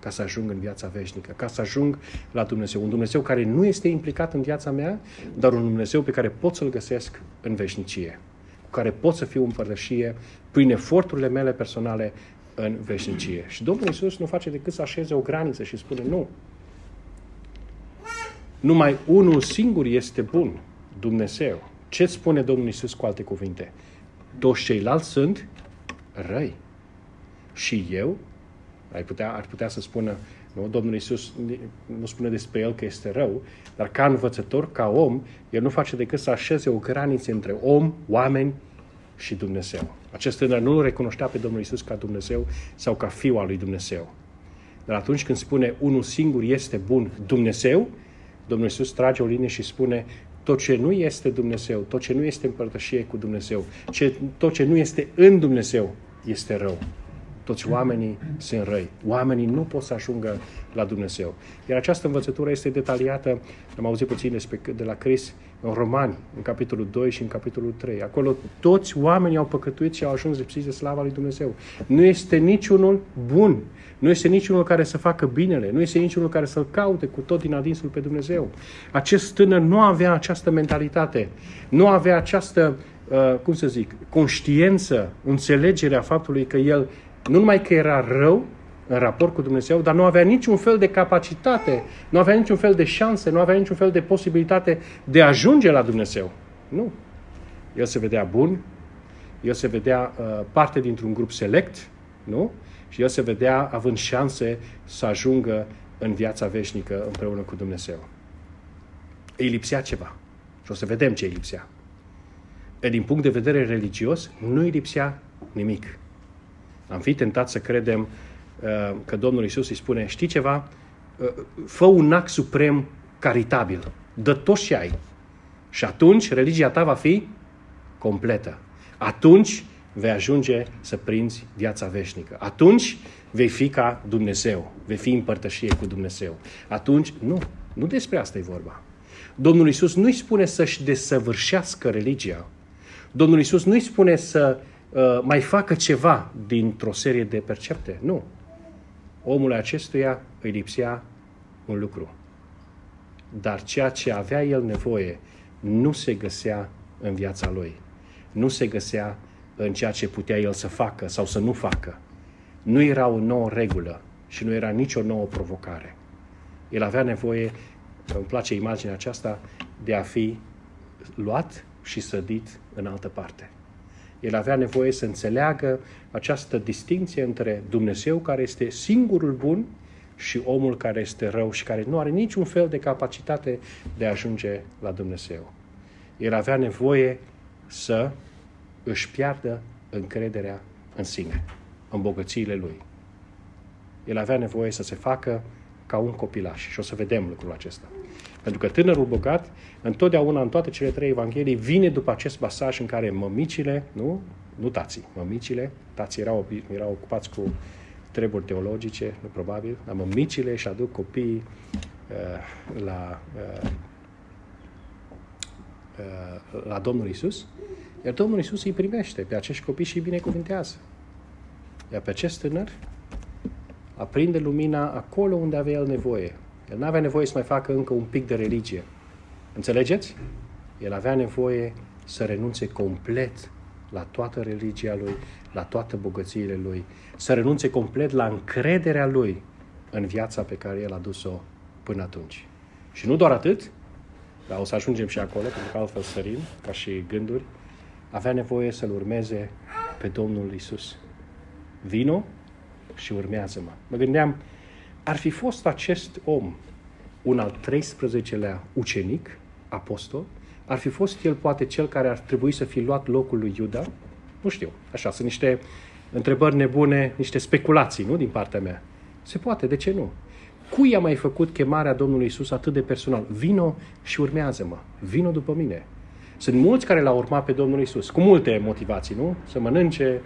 Ca 0.00 0.10
să 0.10 0.22
ajung 0.22 0.50
în 0.50 0.58
viața 0.58 0.88
veșnică, 0.88 1.32
ca 1.36 1.46
să 1.46 1.60
ajung 1.60 1.98
la 2.32 2.44
Dumnezeu. 2.44 2.82
Un 2.82 2.88
Dumnezeu 2.88 3.20
care 3.20 3.44
nu 3.44 3.64
este 3.64 3.88
implicat 3.88 4.34
în 4.34 4.42
viața 4.42 4.70
mea, 4.70 5.00
dar 5.34 5.52
un 5.52 5.62
Dumnezeu 5.62 6.02
pe 6.02 6.10
care 6.10 6.28
pot 6.28 6.54
să-L 6.54 6.68
găsesc 6.68 7.20
în 7.40 7.54
veșnicie, 7.54 8.18
cu 8.62 8.70
care 8.70 8.90
pot 8.90 9.14
să 9.14 9.24
fiu 9.24 9.44
în 9.44 9.50
părtășie 9.50 10.14
prin 10.50 10.70
eforturile 10.70 11.28
mele 11.28 11.52
personale 11.52 12.12
în 12.54 12.76
veșnicie. 12.84 13.44
Și 13.48 13.64
Domnul 13.64 13.86
Iisus 13.86 14.18
nu 14.18 14.26
face 14.26 14.50
decât 14.50 14.72
să 14.72 14.82
așeze 14.82 15.14
o 15.14 15.20
graniță 15.20 15.62
și 15.62 15.76
spune, 15.76 16.02
nu, 16.08 16.28
numai 18.62 18.96
unul 19.06 19.40
singur 19.40 19.86
este 19.86 20.22
bun, 20.22 20.52
Dumnezeu. 21.00 21.62
Ce 21.88 22.06
spune 22.06 22.42
Domnul 22.42 22.68
Isus 22.68 22.94
cu 22.94 23.06
alte 23.06 23.22
cuvinte? 23.22 23.72
Toți 24.38 24.62
ceilalți 24.62 25.08
sunt 25.08 25.46
răi. 26.12 26.54
Și 27.54 27.86
eu, 27.90 28.16
ar 28.92 29.02
putea, 29.02 29.32
ar 29.32 29.46
putea 29.50 29.68
să 29.68 29.80
spună, 29.80 30.16
nu? 30.52 30.68
Domnul 30.70 30.94
Isus 30.94 31.32
nu 32.00 32.06
spune 32.06 32.28
despre 32.28 32.60
el 32.60 32.74
că 32.74 32.84
este 32.84 33.10
rău, 33.10 33.42
dar 33.76 33.88
ca 33.88 34.06
învățător, 34.06 34.72
ca 34.72 34.88
om, 34.88 35.22
el 35.50 35.62
nu 35.62 35.68
face 35.68 35.96
decât 35.96 36.18
să 36.18 36.30
așeze 36.30 36.70
o 36.70 36.76
graniță 36.76 37.32
între 37.32 37.54
om, 37.62 37.92
oameni 38.08 38.52
și 39.16 39.34
Dumnezeu. 39.34 39.94
Acest 40.12 40.38
tânăr 40.38 40.60
nu 40.60 40.80
recunoștea 40.80 41.26
pe 41.26 41.38
Domnul 41.38 41.60
Isus 41.60 41.82
ca 41.82 41.94
Dumnezeu 41.94 42.46
sau 42.74 42.94
ca 42.94 43.06
Fiul 43.06 43.38
al 43.38 43.46
lui 43.46 43.56
Dumnezeu. 43.56 44.14
Dar 44.84 44.96
atunci 44.96 45.24
când 45.24 45.38
spune 45.38 45.74
unul 45.78 46.02
singur 46.02 46.42
este 46.42 46.76
bun, 46.76 47.10
Dumnezeu, 47.26 47.88
Domnul 48.46 48.68
Iisus 48.68 48.92
trage 48.92 49.22
o 49.22 49.26
linie 49.26 49.46
și 49.48 49.62
spune 49.62 50.04
tot 50.42 50.58
ce 50.58 50.76
nu 50.76 50.92
este 50.92 51.28
Dumnezeu, 51.28 51.80
tot 51.80 52.00
ce 52.00 52.12
nu 52.12 52.24
este 52.24 52.46
împărtășie 52.46 53.04
cu 53.04 53.16
Dumnezeu, 53.16 53.64
ce, 53.90 54.14
tot 54.36 54.52
ce 54.52 54.64
nu 54.64 54.76
este 54.76 55.08
în 55.14 55.38
Dumnezeu 55.38 55.94
este 56.24 56.56
rău. 56.56 56.78
Toți 57.44 57.68
oamenii 57.68 58.18
sunt 58.36 58.66
răi. 58.66 58.88
Oamenii 59.06 59.46
nu 59.46 59.60
pot 59.60 59.82
să 59.82 59.94
ajungă 59.94 60.36
la 60.72 60.84
Dumnezeu. 60.84 61.34
Iar 61.68 61.78
această 61.78 62.06
învățătură 62.06 62.50
este 62.50 62.68
detaliată, 62.68 63.40
am 63.78 63.86
auzit 63.86 64.06
puțin 64.06 64.32
despre, 64.32 64.60
de 64.76 64.84
la 64.84 64.94
Cris, 64.94 65.34
în 65.60 65.72
Romani, 65.72 66.14
în 66.36 66.42
capitolul 66.42 66.86
2 66.90 67.10
și 67.10 67.22
în 67.22 67.28
capitolul 67.28 67.74
3. 67.76 68.02
Acolo 68.02 68.34
toți 68.60 68.98
oamenii 68.98 69.36
au 69.36 69.44
păcătuit 69.44 69.94
și 69.94 70.04
au 70.04 70.12
ajuns 70.12 70.38
lipsiți 70.38 70.66
de 70.66 70.72
slava 70.72 71.02
lui 71.02 71.10
Dumnezeu. 71.10 71.54
Nu 71.86 72.02
este 72.02 72.36
niciunul 72.36 73.00
bun. 73.32 73.58
Nu 73.98 74.10
este 74.10 74.28
niciunul 74.28 74.62
care 74.62 74.84
să 74.84 74.98
facă 74.98 75.26
binele. 75.26 75.70
Nu 75.72 75.80
este 75.80 75.98
niciunul 75.98 76.28
care 76.28 76.44
să-L 76.44 76.66
caute 76.70 77.06
cu 77.06 77.20
tot 77.20 77.40
din 77.40 77.54
adinsul 77.54 77.88
pe 77.88 78.00
Dumnezeu. 78.00 78.50
Acest 78.90 79.34
tânăr 79.34 79.60
nu 79.60 79.80
avea 79.80 80.12
această 80.12 80.50
mentalitate. 80.50 81.28
Nu 81.68 81.88
avea 81.88 82.16
această, 82.16 82.76
uh, 83.08 83.34
cum 83.42 83.54
să 83.54 83.66
zic, 83.66 83.94
conștiență, 84.08 85.12
înțelegerea 85.24 86.00
faptului 86.00 86.44
că 86.44 86.56
el 86.56 86.88
nu 87.28 87.38
numai 87.38 87.62
că 87.62 87.74
era 87.74 88.04
rău 88.08 88.44
în 88.86 88.98
raport 88.98 89.34
cu 89.34 89.42
Dumnezeu, 89.42 89.80
dar 89.80 89.94
nu 89.94 90.04
avea 90.04 90.22
niciun 90.22 90.56
fel 90.56 90.78
de 90.78 90.88
capacitate, 90.88 91.82
nu 92.08 92.18
avea 92.18 92.34
niciun 92.34 92.56
fel 92.56 92.74
de 92.74 92.84
șanse, 92.84 93.30
nu 93.30 93.38
avea 93.38 93.54
niciun 93.54 93.76
fel 93.76 93.90
de 93.90 94.00
posibilitate 94.00 94.78
de 95.04 95.22
a 95.22 95.26
ajunge 95.26 95.70
la 95.70 95.82
Dumnezeu. 95.82 96.30
Nu. 96.68 96.92
El 97.76 97.84
se 97.84 97.98
vedea 97.98 98.24
bun, 98.24 98.58
el 99.40 99.52
se 99.52 99.66
vedea 99.66 100.12
uh, 100.18 100.44
parte 100.52 100.80
dintr-un 100.80 101.14
grup 101.14 101.30
select, 101.30 101.88
nu? 102.24 102.50
Și 102.88 103.02
el 103.02 103.08
se 103.08 103.22
vedea 103.22 103.70
având 103.72 103.96
șanse 103.96 104.58
să 104.84 105.06
ajungă 105.06 105.66
în 105.98 106.14
viața 106.14 106.46
veșnică 106.46 107.04
împreună 107.04 107.40
cu 107.40 107.54
Dumnezeu. 107.54 108.08
Îi 109.36 109.48
lipsea 109.48 109.82
ceva. 109.82 110.16
Și 110.64 110.70
o 110.70 110.74
să 110.74 110.86
vedem 110.86 111.12
ce 111.12 111.24
îi 111.24 111.30
lipsea. 111.30 111.68
E, 112.80 112.88
din 112.88 113.02
punct 113.02 113.22
de 113.22 113.28
vedere 113.28 113.64
religios, 113.64 114.30
nu 114.52 114.60
îi 114.60 114.70
lipsea 114.70 115.18
nimic. 115.52 115.98
Am 116.92 117.00
fi 117.00 117.14
tentat 117.14 117.48
să 117.48 117.58
credem 117.58 118.00
uh, 118.60 118.94
că 119.04 119.16
Domnul 119.16 119.44
Isus 119.44 119.68
îi 119.68 119.76
spune, 119.76 120.06
știi 120.06 120.26
ceva, 120.26 120.68
uh, 121.16 121.28
fă 121.66 121.84
un 121.84 122.12
act 122.12 122.28
suprem 122.28 122.84
caritabil, 123.18 123.92
dă 124.14 124.34
tot 124.34 124.58
ce 124.58 124.76
ai. 124.76 124.98
Și 125.70 125.84
atunci 125.84 126.32
religia 126.32 126.70
ta 126.70 126.84
va 126.84 126.94
fi 126.94 127.26
completă. 127.98 128.58
Atunci 128.98 129.64
vei 129.92 130.10
ajunge 130.10 130.64
să 130.80 130.96
prinzi 130.96 131.46
viața 131.56 131.86
veșnică. 131.86 132.36
Atunci 132.38 132.96
vei 133.30 133.48
fi 133.48 133.68
ca 133.68 134.02
Dumnezeu, 134.08 134.72
vei 134.86 134.96
fi 134.96 135.10
în 135.10 135.20
părtășie 135.20 135.74
cu 135.74 135.86
Dumnezeu. 135.86 136.38
Atunci, 136.68 137.12
nu, 137.18 137.38
nu 137.72 137.86
despre 137.86 138.18
asta 138.18 138.38
e 138.38 138.42
vorba. 138.42 138.82
Domnul 139.34 139.68
Isus 139.68 139.94
nu 139.94 140.04
îi 140.04 140.12
spune 140.12 140.44
să-și 140.44 140.84
desăvârșească 140.84 141.90
religia. 141.90 142.46
Domnul 143.10 143.40
Isus 143.40 143.64
nu 143.64 143.72
îi 143.72 143.80
spune 143.80 144.16
să 144.16 144.58
uh, 144.92 145.20
mai 145.22 145.40
facă 145.40 145.74
ceva 145.74 146.30
dintr-o 146.46 146.92
serie 146.92 147.24
de 147.24 147.38
percepte. 147.38 147.98
Nu. 148.02 148.22
Omul 149.24 149.52
acestuia 149.52 150.20
îi 150.40 150.50
lipsea 150.50 151.02
un 151.64 151.78
lucru. 151.78 152.14
Dar 153.40 153.62
ceea 153.62 153.88
ce 153.88 154.12
avea 154.12 154.44
el 154.44 154.62
nevoie 154.62 155.18
nu 155.60 155.92
se 155.92 156.14
găsea 156.14 156.68
în 157.00 157.14
viața 157.14 157.50
lui. 157.50 157.72
Nu 158.32 158.48
se 158.48 158.66
găsea 158.66 159.16
în 159.56 159.72
ceea 159.72 159.90
ce 159.90 160.08
putea 160.08 160.38
el 160.38 160.52
să 160.52 160.68
facă 160.68 161.08
sau 161.08 161.26
să 161.26 161.38
nu 161.38 161.52
facă. 161.52 161.98
Nu 162.62 162.82
era 162.82 163.06
o 163.06 163.18
nouă 163.18 163.48
regulă 163.48 164.00
și 164.28 164.44
nu 164.44 164.52
era 164.52 164.70
nicio 164.70 165.02
nouă 165.02 165.24
provocare. 165.24 165.96
El 166.68 166.82
avea 166.82 167.02
nevoie, 167.02 167.52
îmi 168.14 168.24
place 168.24 168.54
imaginea 168.54 168.94
aceasta, 168.94 169.38
de 169.84 169.94
a 169.94 170.02
fi 170.02 170.38
luat 171.14 171.64
și 171.82 172.00
sădit 172.00 172.58
în 172.74 172.86
altă 172.86 173.08
parte. 173.08 173.50
El 174.22 174.34
avea 174.34 174.56
nevoie 174.56 174.92
să 174.92 175.04
înțeleagă 175.04 175.80
această 176.10 176.58
distinție 176.58 177.22
între 177.22 177.62
Dumnezeu, 177.70 178.18
care 178.18 178.42
este 178.42 178.70
singurul 178.70 179.32
bun, 179.32 179.64
și 180.16 180.42
omul 180.44 180.76
care 180.76 181.00
este 181.00 181.28
rău 181.28 181.50
și 181.50 181.64
care 181.64 181.84
nu 181.88 181.98
are 181.98 182.10
niciun 182.10 182.44
fel 182.44 182.68
de 182.68 182.78
capacitate 182.78 183.58
de 183.98 184.06
a 184.06 184.10
ajunge 184.10 184.60
la 184.80 184.90
Dumnezeu. 184.90 185.52
El 186.18 186.34
avea 186.34 186.56
nevoie 186.56 187.18
să 187.66 188.10
își 188.82 189.10
piardă 189.10 189.60
încrederea 189.90 190.60
în 190.96 191.04
sine, 191.04 191.44
în 191.90 192.02
bogățiile 192.02 192.54
lui. 192.54 192.80
El 194.04 194.18
avea 194.18 194.38
nevoie 194.38 194.70
să 194.70 194.82
se 194.82 194.94
facă 194.94 195.42
ca 195.86 195.98
un 195.98 196.12
copilaș 196.12 196.68
și 196.68 196.78
o 196.78 196.82
să 196.82 196.94
vedem 196.94 197.28
lucrul 197.28 197.52
acesta. 197.52 197.86
Pentru 198.42 198.60
că 198.60 198.68
tânărul 198.68 199.04
bogat, 199.04 199.50
întotdeauna, 199.82 200.42
în 200.42 200.48
toate 200.48 200.70
cele 200.70 200.90
trei 200.90 201.08
evanghelii, 201.08 201.54
vine 201.54 201.88
după 201.88 202.10
acest 202.10 202.36
pasaj 202.38 202.80
în 202.80 202.86
care 202.86 203.10
mămicile, 203.10 203.84
nu, 203.92 204.20
nu 204.54 204.68
tații, 204.68 205.04
mămicile, 205.16 205.70
tații 205.94 206.22
erau, 206.22 206.46
erau 206.74 206.90
ocupați 206.90 207.30
cu 207.30 207.52
treburi 208.10 208.44
teologice, 208.44 209.14
nu 209.22 209.28
probabil, 209.32 209.76
dar 209.86 209.94
mămicile 209.94 210.50
își 210.50 210.68
aduc 210.68 210.92
copiii 210.92 211.42
uh, 212.10 212.82
la, 212.84 213.20
uh, 213.36 213.70
uh, 215.98 216.62
la 216.68 216.78
Domnul 216.78 217.08
Isus, 217.08 217.46
iar 218.04 218.14
Domnul 218.14 218.38
Isus 218.38 218.64
îi 218.64 218.72
primește. 218.72 219.22
Pe 219.22 219.34
acești 219.34 219.64
copii 219.64 219.84
și 219.84 219.96
îi 219.96 220.02
binecuvântează. 220.02 220.76
Iar 221.92 222.00
pe 222.00 222.10
acest 222.10 222.40
tânăr 222.40 222.68
aprinde 223.96 224.38
lumina 224.38 224.90
acolo 224.90 225.34
unde 225.34 225.56
avea 225.56 225.72
el 225.72 225.86
nevoie, 225.86 226.34
el 226.70 226.78
nu 226.78 226.84
avea 226.84 227.00
nevoie 227.00 227.26
să 227.26 227.32
mai 227.34 227.42
facă 227.42 227.72
încă 227.72 227.92
un 227.92 228.04
pic 228.04 228.26
de 228.26 228.34
religie. 228.34 228.82
Înțelegeți? 229.54 230.16
El 230.80 230.92
avea 230.92 231.14
nevoie 231.14 231.72
să 232.04 232.24
renunțe 232.24 232.68
complet 232.68 233.50
la 233.90 234.00
toată 234.10 234.40
religia 234.40 234.94
lui, 234.94 235.14
la 235.52 235.62
toate 235.62 235.96
bogățiile 235.96 236.58
lui, 236.62 236.84
să 237.16 237.34
renunțe 237.34 237.70
complet 237.70 238.10
la 238.10 238.26
încrederea 238.26 239.06
lui 239.06 239.42
în 239.90 240.06
viața 240.06 240.42
pe 240.42 240.54
care 240.54 240.80
el 240.80 240.92
a 240.92 240.98
dus-o 240.98 241.40
până 241.82 242.02
atunci. 242.02 242.46
Și 242.92 243.06
nu 243.06 243.16
doar 243.16 243.30
atât, 243.30 243.70
dar 244.48 244.58
o 244.58 244.64
să 244.64 244.74
ajungem 244.74 245.06
și 245.06 245.18
acolo, 245.18 245.44
pentru 245.44 245.72
că 245.72 245.78
altfel 245.78 246.02
sărim, 246.02 246.38
ca 246.62 246.72
și 246.72 247.04
gânduri, 247.08 247.42
avea 248.10 248.32
nevoie 248.32 248.72
să-L 248.72 248.90
urmeze 248.90 249.50
pe 249.98 250.08
Domnul 250.08 250.52
Isus. 250.54 250.96
Vino 251.86 252.24
și 252.94 253.12
urmează-mă. 253.12 253.70
Mă 253.88 253.96
gândeam, 253.96 254.36
ar 255.02 255.16
fi 255.16 255.30
fost 255.30 255.66
acest 255.66 256.20
om 256.24 256.54
un 257.22 257.38
al 257.38 257.58
13-lea 257.68 258.60
ucenic, 258.72 259.38
apostol? 259.68 260.24
Ar 260.64 260.78
fi 260.78 260.88
fost 260.88 261.24
el 261.24 261.34
poate 261.34 261.64
cel 261.64 261.88
care 261.88 262.08
ar 262.08 262.18
trebui 262.18 262.52
să 262.52 262.64
fi 262.64 262.80
luat 262.80 263.06
locul 263.06 263.38
lui 263.38 263.54
Iuda? 263.58 263.84
Nu 264.40 264.48
știu. 264.48 264.68
Așa, 264.92 265.10
sunt 265.10 265.26
niște 265.26 265.58
întrebări 266.12 266.56
nebune, 266.56 267.12
niște 267.16 267.38
speculații, 267.38 268.04
nu, 268.04 268.16
din 268.16 268.28
partea 268.28 268.60
mea. 268.60 268.82
Se 269.22 269.38
poate, 269.38 269.66
de 269.66 269.76
ce 269.76 269.92
nu? 269.92 270.10
Cui 270.70 270.96
a 270.96 270.98
mai 270.98 271.14
făcut 271.14 271.50
chemarea 271.50 271.94
Domnului 271.94 272.26
Isus 272.26 272.50
atât 272.50 272.72
de 272.72 272.80
personal? 272.80 273.24
Vino 273.30 273.76
și 274.02 274.20
urmează-mă. 274.20 274.76
Vino 274.98 275.30
după 275.30 275.54
mine. 275.56 275.86
Sunt 276.36 276.56
mulți 276.56 276.86
care 276.86 277.00
l-au 277.00 277.16
urmat 277.16 277.44
pe 277.44 277.52
Domnul 277.52 277.80
Isus, 277.80 278.10
cu 278.10 278.20
multe 278.20 278.60
motivații, 278.64 279.14
nu? 279.18 279.36
Să 279.44 279.60
mănânce, 279.60 280.20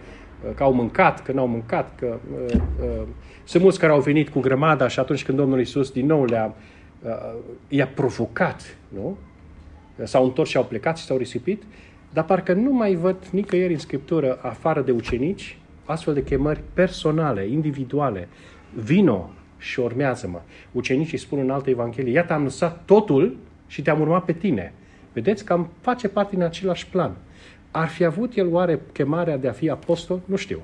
că 0.55 0.63
au 0.63 0.73
mâncat, 0.73 1.23
că 1.23 1.33
n-au 1.33 1.47
mâncat, 1.47 1.99
că 1.99 2.19
uh, 2.47 2.55
uh, 2.55 3.03
sunt 3.45 3.63
mulți 3.63 3.79
care 3.79 3.93
au 3.93 4.01
venit 4.01 4.29
cu 4.29 4.41
grămada 4.41 4.89
și 4.89 4.99
atunci 4.99 5.25
când 5.25 5.39
Domnul 5.39 5.61
Isus 5.61 5.91
din 5.91 6.07
nou 6.07 6.25
le-a, 6.25 6.55
uh, 7.03 7.35
i-a 7.69 7.87
provocat, 7.87 8.77
nu? 8.89 9.17
S-au 10.03 10.25
întors 10.25 10.49
și 10.49 10.57
au 10.57 10.65
plecat 10.65 10.99
și 10.99 11.05
s-au 11.05 11.17
risipit, 11.17 11.63
dar 12.13 12.25
parcă 12.25 12.53
nu 12.53 12.73
mai 12.73 12.95
văd 12.95 13.17
nicăieri 13.31 13.73
în 13.73 13.79
Scriptură, 13.79 14.39
afară 14.43 14.81
de 14.81 14.91
ucenici, 14.91 15.59
astfel 15.85 16.15
de 16.15 16.23
chemări 16.23 16.61
personale, 16.75 17.47
individuale. 17.47 18.29
Vino 18.75 19.31
și 19.59 19.81
urmează-mă. 19.81 20.41
Ucenicii 20.73 21.19
spun 21.19 21.39
în 21.39 21.51
alte 21.51 21.71
evanghelii, 21.71 22.13
iată 22.13 22.33
am 22.33 22.43
lăsat 22.43 22.83
totul 22.85 23.37
și 23.67 23.83
te-am 23.83 24.01
urmat 24.01 24.25
pe 24.25 24.33
tine. 24.33 24.73
Vedeți 25.13 25.45
că 25.45 25.53
am 25.53 25.71
face 25.81 26.09
parte 26.09 26.35
din 26.35 26.45
același 26.45 26.87
plan. 26.87 27.17
Ar 27.77 27.89
fi 27.89 28.05
avut 28.05 28.37
el 28.37 28.53
oare 28.53 28.81
chemarea 28.93 29.37
de 29.37 29.49
a 29.49 29.53
fi 29.53 29.71
apostol? 29.71 30.21
Nu 30.25 30.37
știu. 30.37 30.63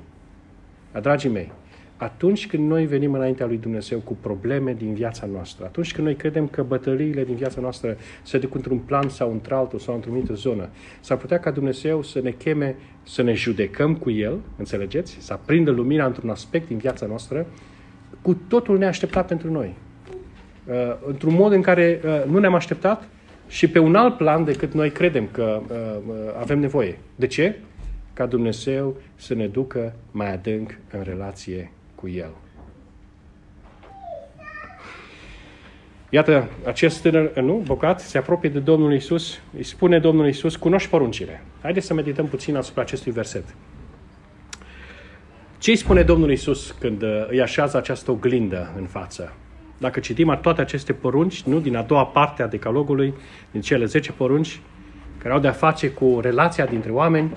Dar, 0.93 1.03
dragii 1.03 1.31
mei, 1.31 1.53
atunci 1.97 2.47
când 2.47 2.69
noi 2.69 2.87
venim 2.87 3.13
înaintea 3.13 3.47
lui 3.47 3.57
Dumnezeu 3.57 3.99
cu 3.99 4.17
probleme 4.21 4.73
din 4.73 4.95
viața 4.95 5.27
noastră, 5.33 5.65
atunci 5.65 5.93
când 5.93 6.07
noi 6.07 6.17
credem 6.17 6.47
că 6.47 6.63
bătăliile 6.63 7.25
din 7.25 7.35
viața 7.35 7.61
noastră 7.61 7.97
se 8.23 8.39
duc 8.39 8.55
într-un 8.55 8.79
plan 8.79 9.09
sau 9.09 9.31
într-altul 9.31 9.79
sau 9.79 9.95
într-o 9.95 10.11
anumită 10.11 10.35
zonă, 10.35 10.69
s-ar 11.01 11.17
putea 11.17 11.41
ca 11.41 11.51
Dumnezeu 11.51 12.03
să 12.03 12.21
ne 12.21 12.31
cheme 12.31 12.77
să 13.03 13.23
ne 13.23 13.33
judecăm 13.33 13.95
cu 13.95 14.11
El, 14.11 14.39
înțelegeți? 14.57 15.17
Să 15.21 15.33
aprindă 15.33 15.71
lumina 15.71 16.07
într-un 16.07 16.31
aspect 16.31 16.67
din 16.69 16.77
viața 16.77 17.07
noastră, 17.07 17.47
cu 18.23 18.35
totul 18.49 18.79
neașteptat 18.79 19.27
pentru 19.27 19.51
noi. 19.51 19.75
Uh, 20.67 20.75
într-un 21.07 21.35
mod 21.35 21.53
în 21.53 21.63
care 21.63 22.01
uh, 22.05 22.31
nu 22.31 22.39
ne-am 22.39 22.55
așteptat 22.55 23.09
și 23.53 23.69
pe 23.69 23.79
un 23.79 23.95
alt 23.95 24.17
plan 24.17 24.45
decât 24.45 24.73
noi 24.73 24.91
credem 24.91 25.29
că 25.31 25.63
uh, 25.69 25.77
uh 26.07 26.15
avem 26.41 26.59
nevoie. 26.59 26.99
De 27.17 27.27
ce? 27.27 27.57
Ca 28.13 28.27
Dumnezeu 28.27 28.97
să 29.15 29.35
ne 29.35 29.47
ducă 29.47 29.95
mai 30.11 30.33
adânc 30.33 30.79
în 30.91 31.03
relație 31.03 31.73
cu 31.95 32.09
El. 32.09 32.31
Iată, 36.09 36.49
acest 36.65 37.03
tânăr, 37.03 37.41
nu, 37.41 37.63
bogat, 37.67 38.01
se 38.01 38.19
apropie 38.19 38.49
de 38.49 38.59
Domnul 38.59 38.95
Isus, 38.95 39.41
îi 39.57 39.63
spune 39.63 39.99
Domnul 39.99 40.29
Isus, 40.29 40.57
cunoști 40.57 40.89
poruncile. 40.89 41.43
Haideți 41.63 41.87
să 41.87 41.95
medităm 41.95 42.27
puțin 42.27 42.57
asupra 42.57 42.83
acestui 42.83 43.13
verset. 43.13 43.45
Ce 45.59 45.71
îi 45.71 45.77
spune 45.77 46.03
Domnul 46.03 46.31
Isus 46.31 46.71
când 46.71 47.03
uh, 47.03 47.27
îi 47.29 47.41
așează 47.41 47.77
această 47.77 48.11
oglindă 48.11 48.73
în 48.77 48.85
față? 48.85 49.33
Dacă 49.83 50.01
citim 50.01 50.39
toate 50.43 50.61
aceste 50.61 50.93
porunci, 50.93 51.43
nu 51.43 51.61
din 51.61 51.77
a 51.77 51.83
doua 51.83 52.07
parte 52.07 52.43
a 52.43 52.47
decalogului, 52.47 53.15
din 53.51 53.61
cele 53.61 53.85
10 53.85 54.13
porunci, 54.13 54.61
care 55.19 55.35
au 55.35 55.41
de-a 55.41 55.53
face 55.53 55.91
cu 55.91 56.19
relația 56.21 56.67
dintre 56.67 56.91
oameni, 56.91 57.33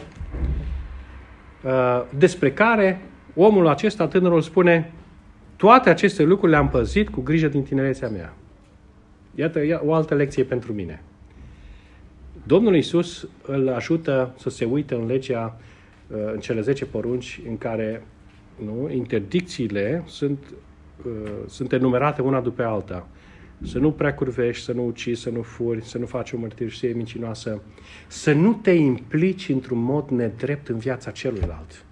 uh, 1.63 2.03
despre 2.17 2.51
care 2.51 3.01
omul 3.35 3.67
acesta, 3.67 4.07
tânărul, 4.07 4.41
spune 4.41 4.91
toate 5.55 5.89
aceste 5.89 6.23
lucruri 6.23 6.51
le-am 6.51 6.69
păzit 6.69 7.09
cu 7.09 7.21
grijă 7.21 7.47
din 7.47 7.63
tinerețea 7.63 8.09
mea. 8.09 8.33
Iată 9.35 9.81
o 9.85 9.93
altă 9.93 10.15
lecție 10.15 10.43
pentru 10.43 10.73
mine. 10.73 11.01
Domnul 12.43 12.75
Isus 12.75 13.27
îl 13.45 13.69
ajută 13.69 14.33
să 14.37 14.49
se 14.49 14.65
uite 14.65 14.95
în 14.95 15.05
legea, 15.05 15.57
uh, 16.07 16.17
în 16.33 16.39
cele 16.39 16.61
10 16.61 16.85
porunci, 16.85 17.39
în 17.47 17.57
care 17.57 18.03
nu, 18.65 18.91
interdicțiile 18.91 20.03
sunt, 20.05 20.39
uh, 20.51 20.57
sunt 21.47 21.71
enumerate 21.71 22.21
una 22.21 22.41
după 22.41 22.63
alta. 22.63 23.07
Să 23.63 23.79
nu 23.79 23.91
prea 23.91 24.13
curvești, 24.13 24.63
să 24.63 24.71
nu 24.71 24.85
ucizi, 24.85 25.21
să 25.21 25.29
nu 25.29 25.41
furi, 25.41 25.85
să 25.85 25.97
nu 25.97 26.05
faci 26.05 26.31
o 26.31 26.37
mărturisie 26.37 26.93
mincinoasă, 26.93 27.61
să 28.07 28.33
nu 28.33 28.53
te 28.53 28.71
implici 28.71 29.49
într-un 29.49 29.79
mod 29.79 30.09
nedrept 30.09 30.67
în 30.67 30.77
viața 30.77 31.11
celuilalt. 31.11 31.85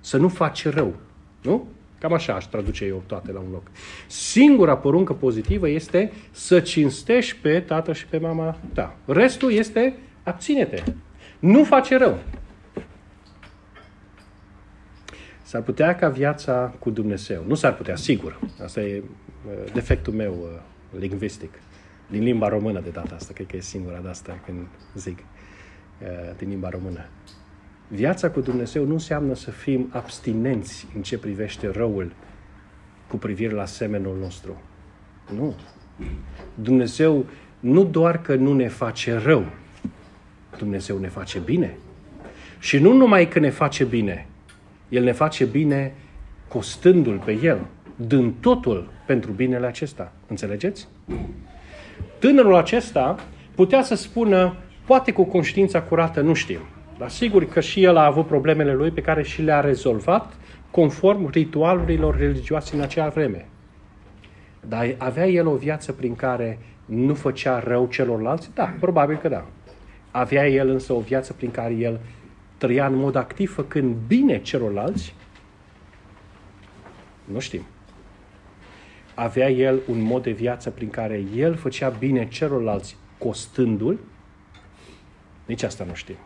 Să 0.00 0.16
nu 0.16 0.28
faci 0.28 0.68
rău. 0.68 0.94
Nu? 1.42 1.66
Cam 1.98 2.12
așa 2.12 2.34
aș 2.34 2.44
traduce 2.44 2.84
eu 2.84 3.02
toate 3.06 3.32
la 3.32 3.38
un 3.38 3.50
loc. 3.52 3.62
Singura 4.06 4.76
poruncă 4.76 5.12
pozitivă 5.12 5.68
este 5.68 6.12
să 6.30 6.60
cinstești 6.60 7.36
pe 7.42 7.60
tată 7.60 7.92
și 7.92 8.06
pe 8.06 8.18
mama 8.18 8.58
ta. 8.74 8.96
Restul 9.04 9.52
este 9.52 9.96
abține-te. 10.22 10.82
Nu 11.38 11.64
face 11.64 11.96
rău. 11.96 12.18
S-ar 15.52 15.62
putea 15.62 15.94
ca 15.94 16.08
viața 16.08 16.74
cu 16.78 16.90
Dumnezeu, 16.90 17.44
nu 17.46 17.54
s-ar 17.54 17.74
putea, 17.74 17.96
sigur, 17.96 18.40
asta 18.62 18.80
e 18.80 19.02
uh, 19.02 19.72
defectul 19.72 20.12
meu 20.12 20.32
uh, 20.32 20.98
lingvistic, 20.98 21.52
din 22.10 22.22
limba 22.22 22.48
română 22.48 22.80
de 22.80 22.90
data 22.90 23.14
asta, 23.14 23.32
cred 23.32 23.46
că 23.46 23.56
e 23.56 23.60
singura 23.60 23.98
de 23.98 24.08
asta 24.08 24.40
când 24.44 24.66
zic 24.94 25.18
uh, 25.18 26.36
din 26.36 26.48
limba 26.48 26.68
română. 26.68 27.06
Viața 27.88 28.30
cu 28.30 28.40
Dumnezeu 28.40 28.84
nu 28.84 28.92
înseamnă 28.92 29.34
să 29.34 29.50
fim 29.50 29.88
abstinenți 29.92 30.86
în 30.94 31.02
ce 31.02 31.18
privește 31.18 31.70
răul 31.70 32.12
cu 33.08 33.16
privire 33.16 33.54
la 33.54 33.64
semenul 33.64 34.16
nostru. 34.20 34.62
Nu. 35.34 35.54
Dumnezeu 36.54 37.26
nu 37.60 37.84
doar 37.84 38.22
că 38.22 38.34
nu 38.34 38.54
ne 38.54 38.68
face 38.68 39.16
rău, 39.16 39.44
Dumnezeu 40.58 40.98
ne 40.98 41.08
face 41.08 41.38
bine. 41.38 41.76
Și 42.58 42.78
nu 42.78 42.92
numai 42.92 43.28
că 43.28 43.38
ne 43.38 43.50
face 43.50 43.84
bine, 43.84 44.26
El 44.92 45.02
ne 45.02 45.12
face 45.12 45.44
bine 45.44 45.94
costându-L 46.48 47.22
pe 47.24 47.38
El, 47.42 47.58
dând 47.96 48.32
totul 48.40 48.90
pentru 49.06 49.30
binele 49.30 49.66
acesta. 49.66 50.12
Înțelegeți? 50.26 50.88
Tânărul 52.18 52.54
acesta 52.54 53.16
putea 53.54 53.82
să 53.82 53.94
spună, 53.94 54.56
poate 54.86 55.12
cu 55.12 55.24
conștiința 55.24 55.82
curată, 55.82 56.20
nu 56.20 56.34
știm. 56.34 56.58
Dar 56.98 57.08
sigur 57.08 57.44
că 57.44 57.60
și 57.60 57.82
el 57.82 57.96
a 57.96 58.04
avut 58.04 58.26
problemele 58.26 58.74
lui 58.74 58.90
pe 58.90 59.00
care 59.00 59.22
și 59.22 59.42
le-a 59.42 59.60
rezolvat 59.60 60.32
conform 60.70 61.30
ritualurilor 61.30 62.16
religioase 62.16 62.76
în 62.76 62.80
acea 62.80 63.08
vreme. 63.08 63.46
Dar 64.68 64.94
avea 64.98 65.26
el 65.28 65.46
o 65.46 65.54
viață 65.54 65.92
prin 65.92 66.14
care 66.14 66.58
nu 66.84 67.14
făcea 67.14 67.58
rău 67.58 67.86
celorlalți? 67.86 68.50
Da, 68.54 68.74
probabil 68.80 69.16
că 69.16 69.28
da. 69.28 69.44
Avea 70.10 70.48
el 70.48 70.68
însă 70.68 70.92
o 70.92 71.00
viață 71.00 71.32
prin 71.32 71.50
care 71.50 71.74
el 71.74 72.00
trăia 72.62 72.86
în 72.86 72.94
mod 72.94 73.14
activ 73.14 73.54
făcând 73.54 73.96
bine 74.06 74.42
celorlalți? 74.42 75.14
Nu 77.24 77.38
știm. 77.38 77.62
Avea 79.14 79.50
el 79.50 79.80
un 79.88 80.00
mod 80.00 80.22
de 80.22 80.30
viață 80.30 80.70
prin 80.70 80.90
care 80.90 81.24
el 81.34 81.54
făcea 81.54 81.88
bine 81.88 82.28
celorlalți 82.28 82.96
costându-l? 83.18 83.98
Nici 85.46 85.62
asta 85.62 85.84
nu 85.84 85.94
știm. 85.94 86.16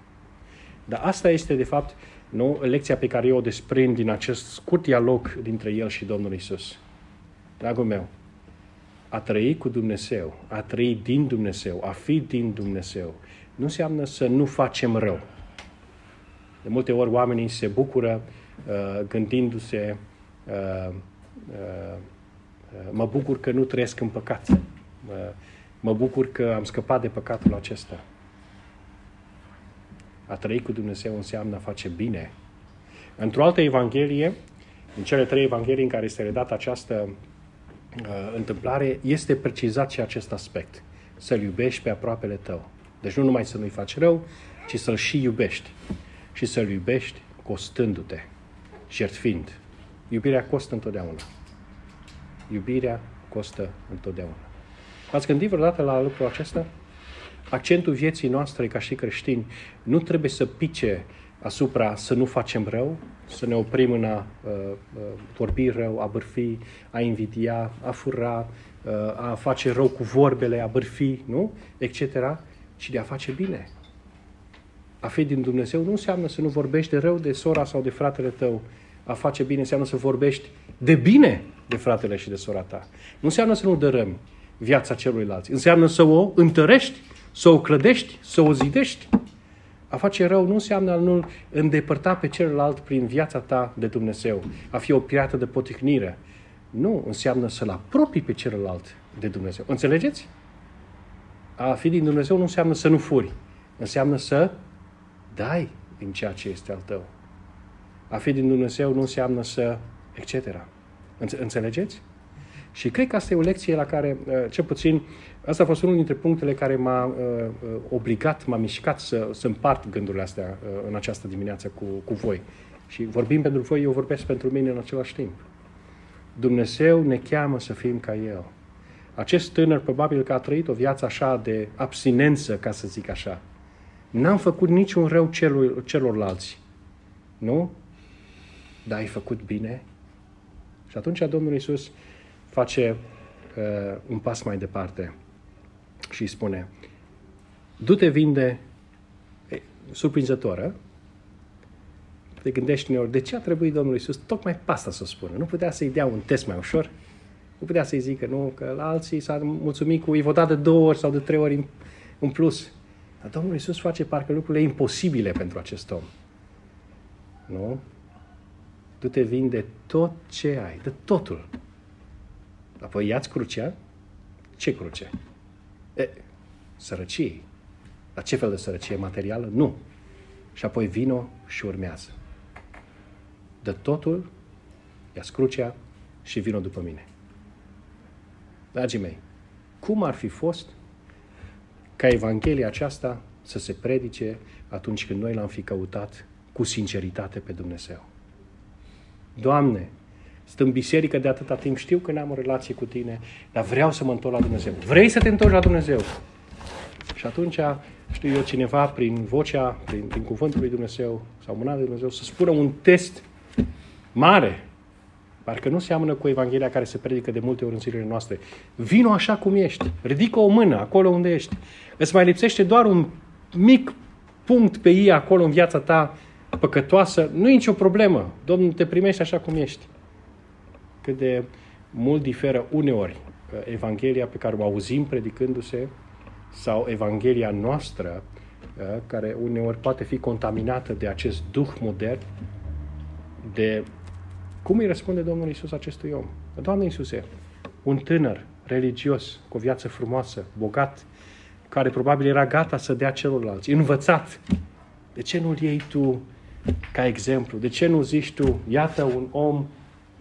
Dar 0.84 1.00
asta 1.04 1.30
este, 1.30 1.54
de 1.54 1.64
fapt, 1.64 1.96
nu, 2.28 2.58
lecția 2.62 2.96
pe 2.96 3.06
care 3.06 3.26
eu 3.26 3.36
o 3.36 3.40
desprind 3.40 3.94
din 3.94 4.10
acest 4.10 4.46
scurt 4.46 4.82
dialog 4.82 5.34
dintre 5.34 5.70
el 5.70 5.88
și 5.88 6.04
Domnul 6.04 6.32
Isus. 6.32 6.78
Dragul 7.58 7.84
meu, 7.84 8.06
a 9.08 9.20
trăi 9.20 9.56
cu 9.56 9.68
Dumnezeu, 9.68 10.44
a 10.48 10.60
trăi 10.60 11.00
din 11.02 11.26
Dumnezeu, 11.26 11.84
a 11.84 11.90
fi 11.90 12.20
din 12.20 12.52
Dumnezeu, 12.52 13.14
nu 13.54 13.64
înseamnă 13.64 14.04
să 14.04 14.26
nu 14.26 14.44
facem 14.44 14.96
rău. 14.96 15.20
De 16.66 16.72
multe 16.72 16.92
ori 16.92 17.10
oamenii 17.10 17.48
se 17.48 17.66
bucură 17.66 18.22
uh, 18.68 19.06
gândindu-se 19.08 19.96
uh, 20.46 20.94
uh, 21.48 21.98
mă 22.90 23.06
bucur 23.06 23.40
că 23.40 23.50
nu 23.50 23.64
trăiesc 23.64 24.00
în 24.00 24.08
păcat. 24.08 24.48
Uh, 24.48 24.56
mă 25.80 25.94
bucur 25.94 26.32
că 26.32 26.52
am 26.56 26.64
scăpat 26.64 27.00
de 27.00 27.08
păcatul 27.08 27.54
acesta. 27.54 28.00
A 30.26 30.34
trăi 30.34 30.62
cu 30.62 30.72
Dumnezeu 30.72 31.16
înseamnă 31.16 31.56
a 31.56 31.58
face 31.58 31.88
bine. 31.88 32.30
Într-o 33.16 33.44
altă 33.44 33.60
evanghelie, 33.60 34.32
în 34.96 35.02
cele 35.02 35.24
trei 35.24 35.44
evanghelii 35.44 35.82
în 35.82 35.88
care 35.88 36.04
este 36.04 36.22
redată 36.22 36.54
această 36.54 37.08
uh, 38.00 38.32
întâmplare, 38.36 38.98
este 39.02 39.34
precizat 39.34 39.90
și 39.90 40.00
acest 40.00 40.32
aspect. 40.32 40.82
Să-L 41.16 41.42
iubești 41.42 41.82
pe 41.82 41.90
aproapele 41.90 42.34
tău. 42.34 42.68
Deci 43.00 43.16
nu 43.16 43.24
numai 43.24 43.44
să 43.44 43.58
nu-i 43.58 43.68
faci 43.68 43.98
rău, 43.98 44.24
ci 44.68 44.78
să-L 44.78 44.96
și 44.96 45.22
iubești. 45.22 45.70
Și 46.36 46.46
să-L 46.46 46.70
iubești 46.70 47.22
costându-te, 47.42 48.18
jertfind. 48.90 49.58
Iubirea 50.08 50.44
costă 50.44 50.74
întotdeauna. 50.74 51.22
Iubirea 52.52 53.00
costă 53.28 53.70
întotdeauna. 53.90 54.36
Ați 55.12 55.26
gândit 55.26 55.48
vreodată 55.48 55.82
la 55.82 56.02
lucrul 56.02 56.26
acesta? 56.26 56.66
accentul 57.50 57.92
vieții 57.92 58.28
noastre 58.28 58.66
ca 58.66 58.78
și 58.78 58.94
creștini 58.94 59.46
nu 59.82 59.98
trebuie 59.98 60.30
să 60.30 60.46
pice 60.46 61.04
asupra 61.42 61.94
să 61.94 62.14
nu 62.14 62.24
facem 62.24 62.66
rău, 62.68 62.96
să 63.26 63.46
ne 63.46 63.54
oprim 63.54 63.92
în 63.92 64.04
a 64.04 64.26
uh, 64.44 64.52
uh, 64.94 65.02
vorbi 65.36 65.68
rău, 65.68 66.00
a 66.00 66.06
bârfi, 66.06 66.58
a 66.90 67.00
invidia, 67.00 67.70
a 67.84 67.90
fura, 67.90 68.48
uh, 68.84 69.30
a 69.30 69.34
face 69.34 69.72
rău 69.72 69.88
cu 69.88 70.02
vorbele, 70.02 70.60
a 70.60 70.66
bârfi, 70.66 71.22
nu? 71.24 71.52
Etc. 71.78 72.00
ci 72.76 72.90
de 72.90 72.98
a 72.98 73.02
face 73.02 73.32
bine. 73.32 73.68
A 75.00 75.06
fi 75.06 75.24
din 75.24 75.40
Dumnezeu 75.40 75.82
nu 75.82 75.90
înseamnă 75.90 76.28
să 76.28 76.40
nu 76.40 76.48
vorbești 76.48 76.90
de 76.90 76.98
rău 76.98 77.18
de 77.18 77.32
sora 77.32 77.64
sau 77.64 77.80
de 77.80 77.90
fratele 77.90 78.28
tău. 78.28 78.60
A 79.04 79.12
face 79.12 79.42
bine 79.42 79.60
înseamnă 79.60 79.86
să 79.86 79.96
vorbești 79.96 80.48
de 80.78 80.94
bine 80.94 81.42
de 81.68 81.76
fratele 81.76 82.16
și 82.16 82.28
de 82.28 82.34
sora 82.34 82.60
ta. 82.60 82.88
Nu 83.12 83.28
înseamnă 83.28 83.54
să 83.54 83.66
nu 83.66 83.76
dărâmi 83.76 84.16
viața 84.58 84.94
celuilalt. 84.94 85.46
Înseamnă 85.46 85.86
să 85.86 86.02
o 86.02 86.32
întărești 86.34 87.00
să 87.36 87.48
o 87.48 87.60
clădești, 87.60 88.18
să 88.22 88.40
o 88.40 88.52
zidești. 88.52 89.08
A 89.88 89.96
face 89.96 90.26
rău 90.26 90.46
nu 90.46 90.52
înseamnă 90.52 90.90
a 90.90 90.96
nu 90.96 91.24
îndepărta 91.50 92.14
pe 92.14 92.28
celălalt 92.28 92.78
prin 92.78 93.06
viața 93.06 93.38
ta 93.38 93.74
de 93.78 93.86
Dumnezeu, 93.86 94.42
a 94.70 94.78
fi 94.78 94.92
o 94.92 95.00
piată 95.00 95.36
de 95.36 95.46
poticnire. 95.46 96.18
Nu, 96.70 97.04
înseamnă 97.06 97.48
să-l 97.48 97.68
apropii 97.68 98.20
pe 98.20 98.32
celălalt 98.32 98.96
de 99.18 99.28
Dumnezeu. 99.28 99.64
Înțelegeți? 99.68 100.28
A 101.56 101.72
fi 101.72 101.88
din 101.88 102.04
Dumnezeu 102.04 102.36
nu 102.36 102.42
înseamnă 102.42 102.74
să 102.74 102.88
nu 102.88 102.98
furi. 102.98 103.32
Înseamnă 103.78 104.16
să 104.16 104.50
dai 105.36 105.70
din 105.98 106.12
ceea 106.12 106.32
ce 106.32 106.48
este 106.48 106.72
al 106.72 106.80
tău. 106.84 107.04
A 108.08 108.16
fi 108.16 108.32
din 108.32 108.48
Dumnezeu 108.48 108.94
nu 108.94 109.00
înseamnă 109.00 109.42
să 109.42 109.78
etc. 110.14 110.66
Înțelegeți? 111.40 112.02
Și 112.72 112.90
cred 112.90 113.06
că 113.06 113.16
asta 113.16 113.34
e 113.34 113.36
o 113.36 113.40
lecție 113.40 113.74
la 113.74 113.84
care, 113.84 114.16
uh, 114.26 114.34
cel 114.50 114.64
puțin, 114.64 115.02
asta 115.44 115.62
a 115.62 115.66
fost 115.66 115.82
unul 115.82 115.94
dintre 115.94 116.14
punctele 116.14 116.54
care 116.54 116.76
m-a 116.76 117.04
uh, 117.04 117.14
uh, 117.14 117.68
obligat, 117.90 118.46
m-a 118.46 118.56
mișcat 118.56 119.00
să, 119.00 119.28
să 119.32 119.46
împart 119.46 119.90
gândurile 119.90 120.22
astea 120.22 120.58
în 120.88 120.94
această 120.94 121.28
dimineață 121.28 121.72
cu, 121.74 121.84
cu 122.04 122.14
voi. 122.14 122.40
Și 122.86 123.04
vorbim 123.04 123.42
pentru 123.42 123.60
voi, 123.60 123.82
eu 123.82 123.90
vorbesc 123.90 124.24
pentru 124.24 124.50
mine 124.50 124.70
în 124.70 124.78
același 124.78 125.14
timp. 125.14 125.32
Dumnezeu 126.40 127.02
ne 127.02 127.16
cheamă 127.16 127.60
să 127.60 127.72
fim 127.72 127.98
ca 127.98 128.14
El. 128.14 128.44
Acest 129.14 129.52
tânăr 129.52 129.78
probabil 129.80 130.22
că 130.22 130.32
a 130.32 130.38
trăit 130.38 130.68
o 130.68 130.72
viață 130.72 131.04
așa 131.04 131.40
de 131.42 131.68
abstinență, 131.74 132.56
ca 132.56 132.70
să 132.70 132.88
zic 132.88 133.08
așa. 133.08 133.40
N-am 134.10 134.38
făcut 134.38 134.68
niciun 134.68 135.06
rău 135.06 135.30
celor, 135.30 135.84
celorlalți. 135.84 136.58
Nu? 137.38 137.70
Dar 138.86 138.98
ai 138.98 139.06
făcut 139.06 139.42
bine? 139.44 139.82
Și 140.86 140.96
atunci 140.96 141.18
Domnul 141.18 141.52
Iisus 141.52 141.90
face 142.48 142.96
uh, 143.56 143.98
un 144.06 144.18
pas 144.18 144.42
mai 144.42 144.58
departe 144.58 145.14
și 146.10 146.22
îi 146.22 146.28
spune 146.28 146.68
du-te 147.76 148.08
vinde 148.08 148.58
e, 149.48 149.62
surprinzătoră 149.90 150.74
te 152.46 152.52
gândești 152.52 152.90
uneori, 152.90 153.10
de 153.10 153.20
ce 153.20 153.36
a 153.36 153.40
trebuit 153.40 153.72
Domnul 153.72 153.92
Iisus 153.92 154.16
tocmai 154.16 154.58
pe 154.64 154.72
asta 154.72 154.90
să 154.90 155.04
spună? 155.04 155.32
Nu 155.38 155.44
putea 155.44 155.70
să-i 155.70 155.90
dea 155.90 156.06
un 156.06 156.20
test 156.26 156.46
mai 156.46 156.56
ușor? 156.56 156.90
Nu 157.58 157.66
putea 157.66 157.84
să-i 157.84 158.00
zică, 158.00 158.26
nu, 158.26 158.52
că 158.54 158.74
la 158.76 158.88
alții 158.88 159.20
s-a 159.20 159.38
mulțumit 159.42 160.02
cu, 160.04 160.10
îi 160.10 160.22
vă 160.22 160.32
da 160.32 160.46
de 160.46 160.54
două 160.54 160.88
ori 160.88 160.98
sau 160.98 161.10
de 161.10 161.18
trei 161.18 161.38
ori 161.38 161.54
în, 161.54 161.64
în 162.18 162.30
plus. 162.30 162.72
Dar 163.26 163.34
Domnul 163.34 163.52
Iisus 163.52 163.80
face 163.80 164.04
parcă 164.04 164.32
lucrurile 164.32 164.64
imposibile 164.64 165.32
pentru 165.32 165.58
acest 165.58 165.90
om. 165.90 166.02
Nu? 167.46 167.80
Du-te, 169.00 169.22
vinde 169.22 169.64
tot 169.86 170.12
ce 170.28 170.58
ai, 170.66 170.80
de 170.82 170.92
totul. 171.04 171.48
Apoi 172.80 173.06
ia-ți 173.06 173.28
crucea. 173.28 173.74
Ce 174.56 174.76
cruce? 174.76 175.10
E, 175.94 176.08
sărăcie. 176.76 177.40
Dar 178.14 178.24
ce 178.24 178.36
fel 178.36 178.50
de 178.50 178.56
sărăcie 178.56 178.96
materială? 178.96 179.50
Nu. 179.52 179.76
Și 180.52 180.64
apoi 180.64 180.86
vino 180.86 181.28
și 181.46 181.66
urmează. 181.66 182.10
De 183.62 183.72
totul, 183.72 184.30
ia 185.16 185.22
crucea 185.32 185.74
și 186.22 186.40
vino 186.40 186.60
după 186.60 186.80
mine. 186.80 187.06
Dragii 188.72 188.98
mei, 188.98 189.18
cum 189.78 190.02
ar 190.02 190.14
fi 190.14 190.28
fost 190.28 190.68
ca 191.96 192.08
Evanghelia 192.08 192.66
aceasta 192.66 193.20
să 193.42 193.58
se 193.58 193.72
predice 193.72 194.36
atunci 194.68 195.06
când 195.06 195.22
noi 195.22 195.34
l-am 195.34 195.46
fi 195.46 195.62
căutat 195.62 196.26
cu 196.52 196.62
sinceritate 196.64 197.38
pe 197.38 197.52
Dumnezeu? 197.52 198.04
Doamne, 199.40 199.88
sunt 200.44 200.60
în 200.60 200.72
biserică 200.72 201.18
de 201.18 201.28
atâta 201.28 201.54
timp, 201.54 201.76
știu 201.76 201.98
că 201.98 202.12
n-am 202.12 202.30
o 202.30 202.34
relație 202.34 202.74
cu 202.74 202.84
tine, 202.84 203.20
dar 203.52 203.64
vreau 203.64 203.92
să 203.92 204.04
mă 204.04 204.12
întorc 204.12 204.34
la 204.34 204.40
Dumnezeu. 204.40 204.72
Vrei 204.86 205.08
să 205.08 205.18
te 205.18 205.28
întorci 205.28 205.52
la 205.52 205.60
Dumnezeu? 205.60 205.98
Și 207.14 207.26
atunci, 207.26 207.58
știu 208.12 208.34
eu, 208.34 208.42
cineva 208.42 208.86
prin 208.86 209.24
vocea, 209.24 209.68
prin, 209.84 210.00
prin 210.00 210.22
cuvântul 210.22 210.60
lui 210.60 210.68
Dumnezeu 210.68 211.22
sau 211.44 211.56
mâna 211.56 211.76
de 211.76 211.82
Dumnezeu, 211.82 212.10
să 212.10 212.24
spună 212.24 212.50
un 212.50 212.72
test 212.82 213.22
mare, 214.12 214.65
parcă 215.46 215.68
nu 215.68 215.78
seamănă 215.78 216.14
cu 216.14 216.28
Evanghelia 216.28 216.70
care 216.70 216.84
se 216.84 216.98
predică 216.98 217.30
de 217.30 217.38
multe 217.38 217.64
ori 217.64 217.74
în 217.74 217.80
zilele 217.80 218.04
noastre. 218.04 218.38
Vino 218.74 219.12
așa 219.12 219.36
cum 219.36 219.54
ești, 219.54 219.90
ridică 220.02 220.38
o 220.38 220.48
mână 220.48 220.76
acolo 220.78 221.08
unde 221.08 221.32
ești. 221.34 221.56
Îți 221.96 222.14
mai 222.14 222.24
lipsește 222.24 222.62
doar 222.62 222.84
un 222.84 223.06
mic 223.56 223.92
punct 224.44 224.76
pe 224.76 224.90
ei 224.90 225.12
acolo 225.12 225.44
în 225.44 225.50
viața 225.50 225.78
ta 225.78 226.14
păcătoasă, 226.60 227.30
nu 227.34 227.48
e 227.48 227.52
nicio 227.52 227.72
problemă. 227.72 228.32
Domnul 228.44 228.72
te 228.72 228.86
primește 228.86 229.22
așa 229.22 229.38
cum 229.38 229.54
ești. 229.54 229.86
Cât 231.00 231.18
de 231.18 231.42
mult 231.90 232.22
diferă 232.22 232.66
uneori 232.70 233.16
uh, 233.16 233.72
Evanghelia 233.72 234.26
pe 234.26 234.36
care 234.36 234.56
o 234.58 234.62
auzim 234.62 235.04
predicându-se 235.04 235.88
sau 236.52 236.86
Evanghelia 236.88 237.50
noastră, 237.50 238.22
uh, 238.78 238.84
care 239.06 239.36
uneori 239.42 239.78
poate 239.80 240.04
fi 240.04 240.18
contaminată 240.18 240.92
de 240.92 241.08
acest 241.08 241.42
duh 241.50 241.68
modern, 241.80 242.20
de 243.54 243.84
cum 244.66 244.78
îi 244.78 244.86
răspunde 244.86 245.20
Domnul 245.20 245.48
Isus 245.48 245.72
acestui 245.72 246.10
om. 246.10 246.24
Doamne 246.62 246.84
Iisuse, 246.84 247.24
un 247.82 247.96
tânăr 247.96 248.44
religios, 248.62 249.40
cu 249.48 249.56
o 249.56 249.60
viață 249.60 249.88
frumoasă, 249.88 250.44
bogat, 250.58 251.06
care 251.68 251.90
probabil 251.90 252.26
era 252.26 252.46
gata 252.46 252.76
să 252.76 252.94
dea 252.94 253.10
celorlalți, 253.10 253.70
învățat. 253.70 254.40
De 255.14 255.22
ce 255.22 255.40
nu-l 255.40 255.58
iei 255.60 255.82
tu 255.88 256.20
ca 256.92 257.06
exemplu? 257.06 257.58
De 257.58 257.68
ce 257.68 257.86
nu 257.86 258.02
zici 258.02 258.32
tu, 258.32 258.60
iată 258.68 259.02
un 259.02 259.26
om 259.30 259.66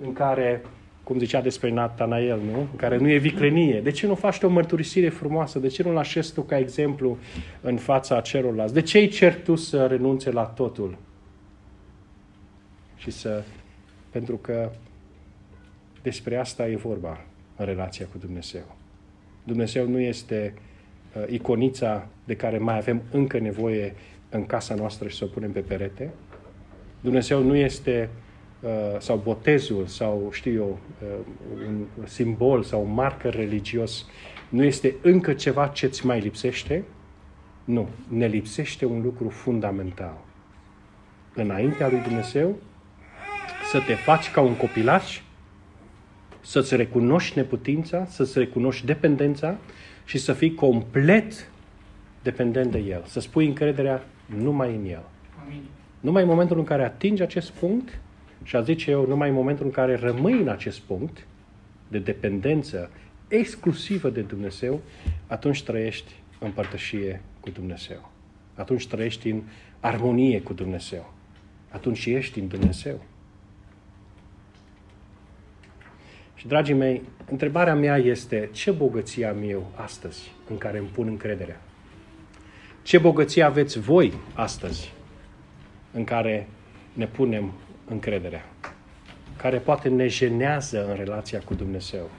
în 0.04 0.14
care, 0.14 0.62
cum 1.04 1.20
zicea 1.20 1.42
despre 1.42 1.72
Natanael, 1.72 2.40
nu? 2.52 2.60
În 2.60 2.76
care 2.76 2.98
nu 2.98 3.10
e 3.10 3.18
viclenie. 3.18 3.82
De 3.82 3.92
ce 3.92 4.08
nu 4.08 4.16
faci 4.16 4.38
tu 4.38 4.46
o 4.46 4.50
mărturisire 4.50 5.10
frumoasă? 5.10 5.60
De 5.60 5.68
ce 5.68 5.84
nu-l 5.84 5.98
așezi 5.98 6.34
tu 6.34 6.42
ca 6.42 6.58
exemplu 6.58 7.18
în 7.62 7.78
fața 7.78 8.22
celorlalți? 8.22 8.74
De 8.74 8.82
ce 8.82 8.98
îi 8.98 9.08
cer 9.08 9.42
tu 9.42 9.56
să 9.56 9.86
renunțe 9.86 10.32
la 10.32 10.44
totul? 10.44 10.98
Și 12.96 13.12
să... 13.12 13.44
Pentru 14.16 14.38
că 14.38 14.72
despre 16.02 16.36
asta 16.38 16.68
e 16.68 16.76
vorba 16.76 17.26
în 17.56 17.66
relația 17.66 18.06
cu 18.12 18.18
Dumnezeu. 18.18 18.76
Dumnezeu 19.44 19.88
nu 19.88 20.00
este 20.00 20.54
uh, 21.16 21.24
iconița 21.30 22.08
de 22.26 22.36
care 22.36 22.58
mai 22.58 22.78
avem 22.78 23.02
încă 23.12 23.40
nevoie 23.40 23.96
în 24.30 24.46
casa 24.46 24.76
noastră 24.76 25.08
și 25.08 25.18
să 25.18 25.24
o 25.24 25.28
punem 25.28 25.52
pe 25.52 25.60
perete. 25.60 26.14
Dumnezeu 27.02 27.44
nu 27.44 27.56
este 27.56 28.10
uh, 28.60 28.70
sau 29.00 29.18
botezul 29.18 29.86
sau 29.86 30.30
știu 30.32 30.54
eu 30.54 30.80
uh, 31.02 31.26
un 31.68 31.86
simbol 32.04 32.64
sau 32.64 32.84
un 32.84 32.94
marker 32.94 33.34
religios 33.34 34.06
nu 34.50 34.64
este 34.64 34.96
încă 35.02 35.34
ceva 35.34 35.68
ce 35.68 35.88
ți 35.88 36.06
mai 36.06 36.20
lipsește. 36.20 36.84
Nu, 37.66 37.90
ne 38.08 38.28
lipsește 38.28 38.86
un 38.86 39.02
lucru 39.02 39.30
fundamental. 39.30 40.18
Înaintea 41.34 41.90
lui 41.90 42.00
Dumnezeu 42.00 42.58
să 43.76 43.82
te 43.82 43.94
faci 43.94 44.32
ca 44.32 44.42
un 44.42 44.56
copilaș, 44.56 45.22
să-ți 46.42 46.76
recunoști 46.76 47.38
neputința, 47.38 48.06
să-ți 48.06 48.40
recunoști 48.40 48.86
dependența 48.86 49.58
și 50.06 50.18
să 50.18 50.34
fii 50.34 50.54
complet 50.54 51.52
dependent 52.24 52.72
de 52.72 52.78
El. 52.78 53.04
Să 53.06 53.20
spui 53.20 53.46
încrederea 53.46 54.04
numai 54.26 54.76
în 54.76 54.86
El. 54.86 55.04
Amin. 55.46 55.62
Numai 56.00 56.22
în 56.22 56.28
momentul 56.28 56.58
în 56.58 56.64
care 56.64 56.84
atingi 56.84 57.22
acest 57.22 57.52
punct, 57.52 58.00
și 58.44 58.56
a 58.56 58.62
zice 58.62 58.92
eu, 58.92 59.08
numai 59.08 59.30
în 59.30 59.36
momentul 59.36 59.66
în 59.66 59.72
care 59.72 59.96
rămâi 59.96 60.40
în 60.42 60.48
acest 60.48 60.80
punct 60.80 61.26
de 61.88 62.00
dependență 62.00 62.90
exclusivă 63.28 64.10
de 64.10 64.22
Dumnezeu, 64.22 64.82
atunci 65.28 65.64
trăiești 65.64 66.12
în 66.40 66.52
părtășie 66.52 67.22
cu 67.40 67.50
Dumnezeu. 67.50 68.12
Atunci 68.54 68.88
trăiești 68.88 69.30
în 69.30 69.42
armonie 69.80 70.42
cu 70.42 70.54
Dumnezeu. 70.54 71.14
Atunci 71.70 72.06
ești 72.06 72.40
în 72.40 72.48
Dumnezeu. 72.48 73.02
Și, 76.46 76.52
dragii 76.52 76.74
mei, 76.74 77.02
întrebarea 77.32 77.76
mea 77.76 77.98
este 77.98 78.50
ce 78.52 78.72
bogăție 78.72 79.26
am 79.26 79.38
eu 79.50 79.72
astăzi 79.76 80.32
în 80.50 80.58
care 80.58 80.78
îmi 80.78 80.88
pun 80.88 81.08
încrederea? 81.08 81.62
Ce 82.84 82.98
bogăție 82.98 83.44
aveți 83.44 83.80
voi 83.80 84.14
astăzi 84.34 84.94
în 85.92 86.04
care 86.04 86.48
ne 86.94 87.08
punem 87.08 87.52
încrederea? 87.88 88.46
Care 89.38 89.58
poate 89.58 89.90
ne 89.90 90.08
jenează 90.08 90.88
în 90.90 90.96
relația 90.96 91.42
cu 91.46 91.54
Dumnezeu? 91.54 92.10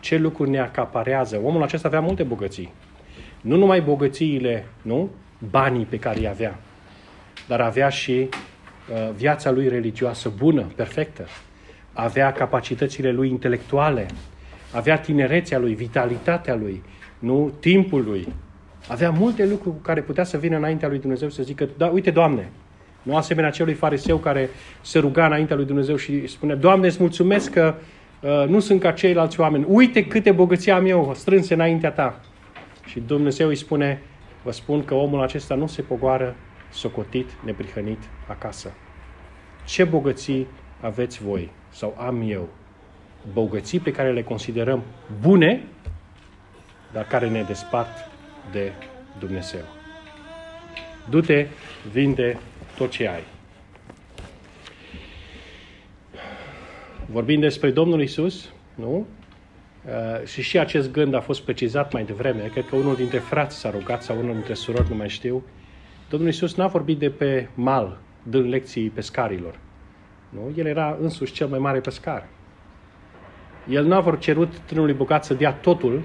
Ce 0.00 0.16
lucruri 0.16 0.50
ne 0.50 0.60
acaparează? 0.60 1.40
Omul 1.44 1.62
acesta 1.62 1.88
avea 1.88 2.00
multe 2.00 2.22
bogății. 2.22 2.72
Nu 3.40 3.56
numai 3.56 3.80
bogățiile, 3.80 4.66
nu? 4.82 5.10
Banii 5.50 5.84
pe 5.84 5.98
care 5.98 6.18
îi 6.18 6.28
avea, 6.28 6.58
dar 7.46 7.60
avea 7.60 7.88
și 7.88 8.28
uh, 8.28 9.10
viața 9.14 9.50
lui 9.50 9.68
religioasă 9.68 10.32
bună, 10.36 10.62
perfectă 10.76 11.26
avea 12.00 12.32
capacitățile 12.32 13.12
lui 13.12 13.28
intelectuale, 13.28 14.06
avea 14.74 14.98
tinerețea 14.98 15.58
lui, 15.58 15.74
vitalitatea 15.74 16.54
lui, 16.54 16.82
nu 17.18 17.52
timpul 17.60 18.04
lui. 18.04 18.28
Avea 18.88 19.10
multe 19.10 19.46
lucruri 19.46 19.76
cu 19.76 19.82
care 19.82 20.00
putea 20.00 20.24
să 20.24 20.36
vină 20.36 20.56
înaintea 20.56 20.88
lui 20.88 20.98
Dumnezeu 20.98 21.28
să 21.28 21.42
zică, 21.42 21.68
da, 21.76 21.86
uite, 21.86 22.10
Doamne, 22.10 22.50
nu 23.02 23.16
asemenea 23.16 23.50
celui 23.50 23.74
fariseu 23.74 24.16
care 24.16 24.50
se 24.80 24.98
ruga 24.98 25.26
înaintea 25.26 25.56
lui 25.56 25.64
Dumnezeu 25.64 25.96
și 25.96 26.26
spune, 26.26 26.54
Doamne, 26.54 26.86
îți 26.86 26.96
mulțumesc 27.00 27.50
că 27.50 27.74
uh, 28.20 28.48
nu 28.48 28.60
sunt 28.60 28.80
ca 28.80 28.92
ceilalți 28.92 29.40
oameni. 29.40 29.64
Uite 29.68 30.06
câte 30.06 30.32
bogății 30.32 30.70
am 30.70 30.86
eu 30.86 31.12
strânse 31.14 31.54
înaintea 31.54 31.90
ta. 31.90 32.20
Și 32.86 33.00
Dumnezeu 33.00 33.48
îi 33.48 33.56
spune, 33.56 34.02
vă 34.42 34.52
spun 34.52 34.84
că 34.84 34.94
omul 34.94 35.22
acesta 35.22 35.54
nu 35.54 35.66
se 35.66 35.82
pogoară 35.82 36.36
socotit, 36.70 37.30
neprihănit 37.44 38.02
acasă. 38.26 38.72
Ce 39.64 39.84
bogății 39.84 40.46
aveți 40.80 41.22
voi 41.22 41.50
sau 41.78 41.94
am 41.98 42.30
eu 42.30 42.48
bogății 43.32 43.80
pe 43.80 43.90
care 43.90 44.12
le 44.12 44.22
considerăm 44.22 44.82
bune, 45.20 45.62
dar 46.92 47.06
care 47.06 47.28
ne 47.28 47.42
despart 47.42 48.10
de 48.52 48.72
Dumnezeu. 49.18 49.64
Du-te, 51.10 51.46
vinde 51.92 52.38
tot 52.76 52.90
ce 52.90 53.08
ai. 53.08 53.22
Vorbim 57.06 57.40
despre 57.40 57.70
Domnul 57.70 58.02
Isus, 58.02 58.48
nu? 58.74 59.06
Uh, 59.86 60.26
și 60.26 60.42
și 60.42 60.58
acest 60.58 60.92
gând 60.92 61.14
a 61.14 61.20
fost 61.20 61.42
precizat 61.42 61.92
mai 61.92 62.04
devreme. 62.04 62.50
Cred 62.52 62.66
că 62.66 62.76
unul 62.76 62.96
dintre 62.96 63.18
frați 63.18 63.58
s-a 63.58 63.70
rugat 63.70 64.02
sau 64.02 64.18
unul 64.18 64.32
dintre 64.32 64.54
surori, 64.54 64.88
nu 64.88 64.96
mai 64.96 65.08
știu. 65.08 65.44
Domnul 66.10 66.28
Isus 66.28 66.54
n-a 66.54 66.66
vorbit 66.66 66.98
de 66.98 67.10
pe 67.10 67.48
mal, 67.54 67.98
dând 68.22 68.48
lecții 68.48 68.90
pescarilor. 68.90 69.58
Nu? 70.28 70.52
El 70.56 70.66
era 70.66 70.96
însuși 71.00 71.32
cel 71.32 71.46
mai 71.46 71.58
mare 71.58 71.80
pescar. 71.80 72.26
El 73.68 73.84
nu 73.84 73.94
a 73.94 74.16
cerut 74.18 74.58
tânărului 74.58 74.94
bogat 74.94 75.24
să 75.24 75.34
dea 75.34 75.52
totul, 75.52 76.02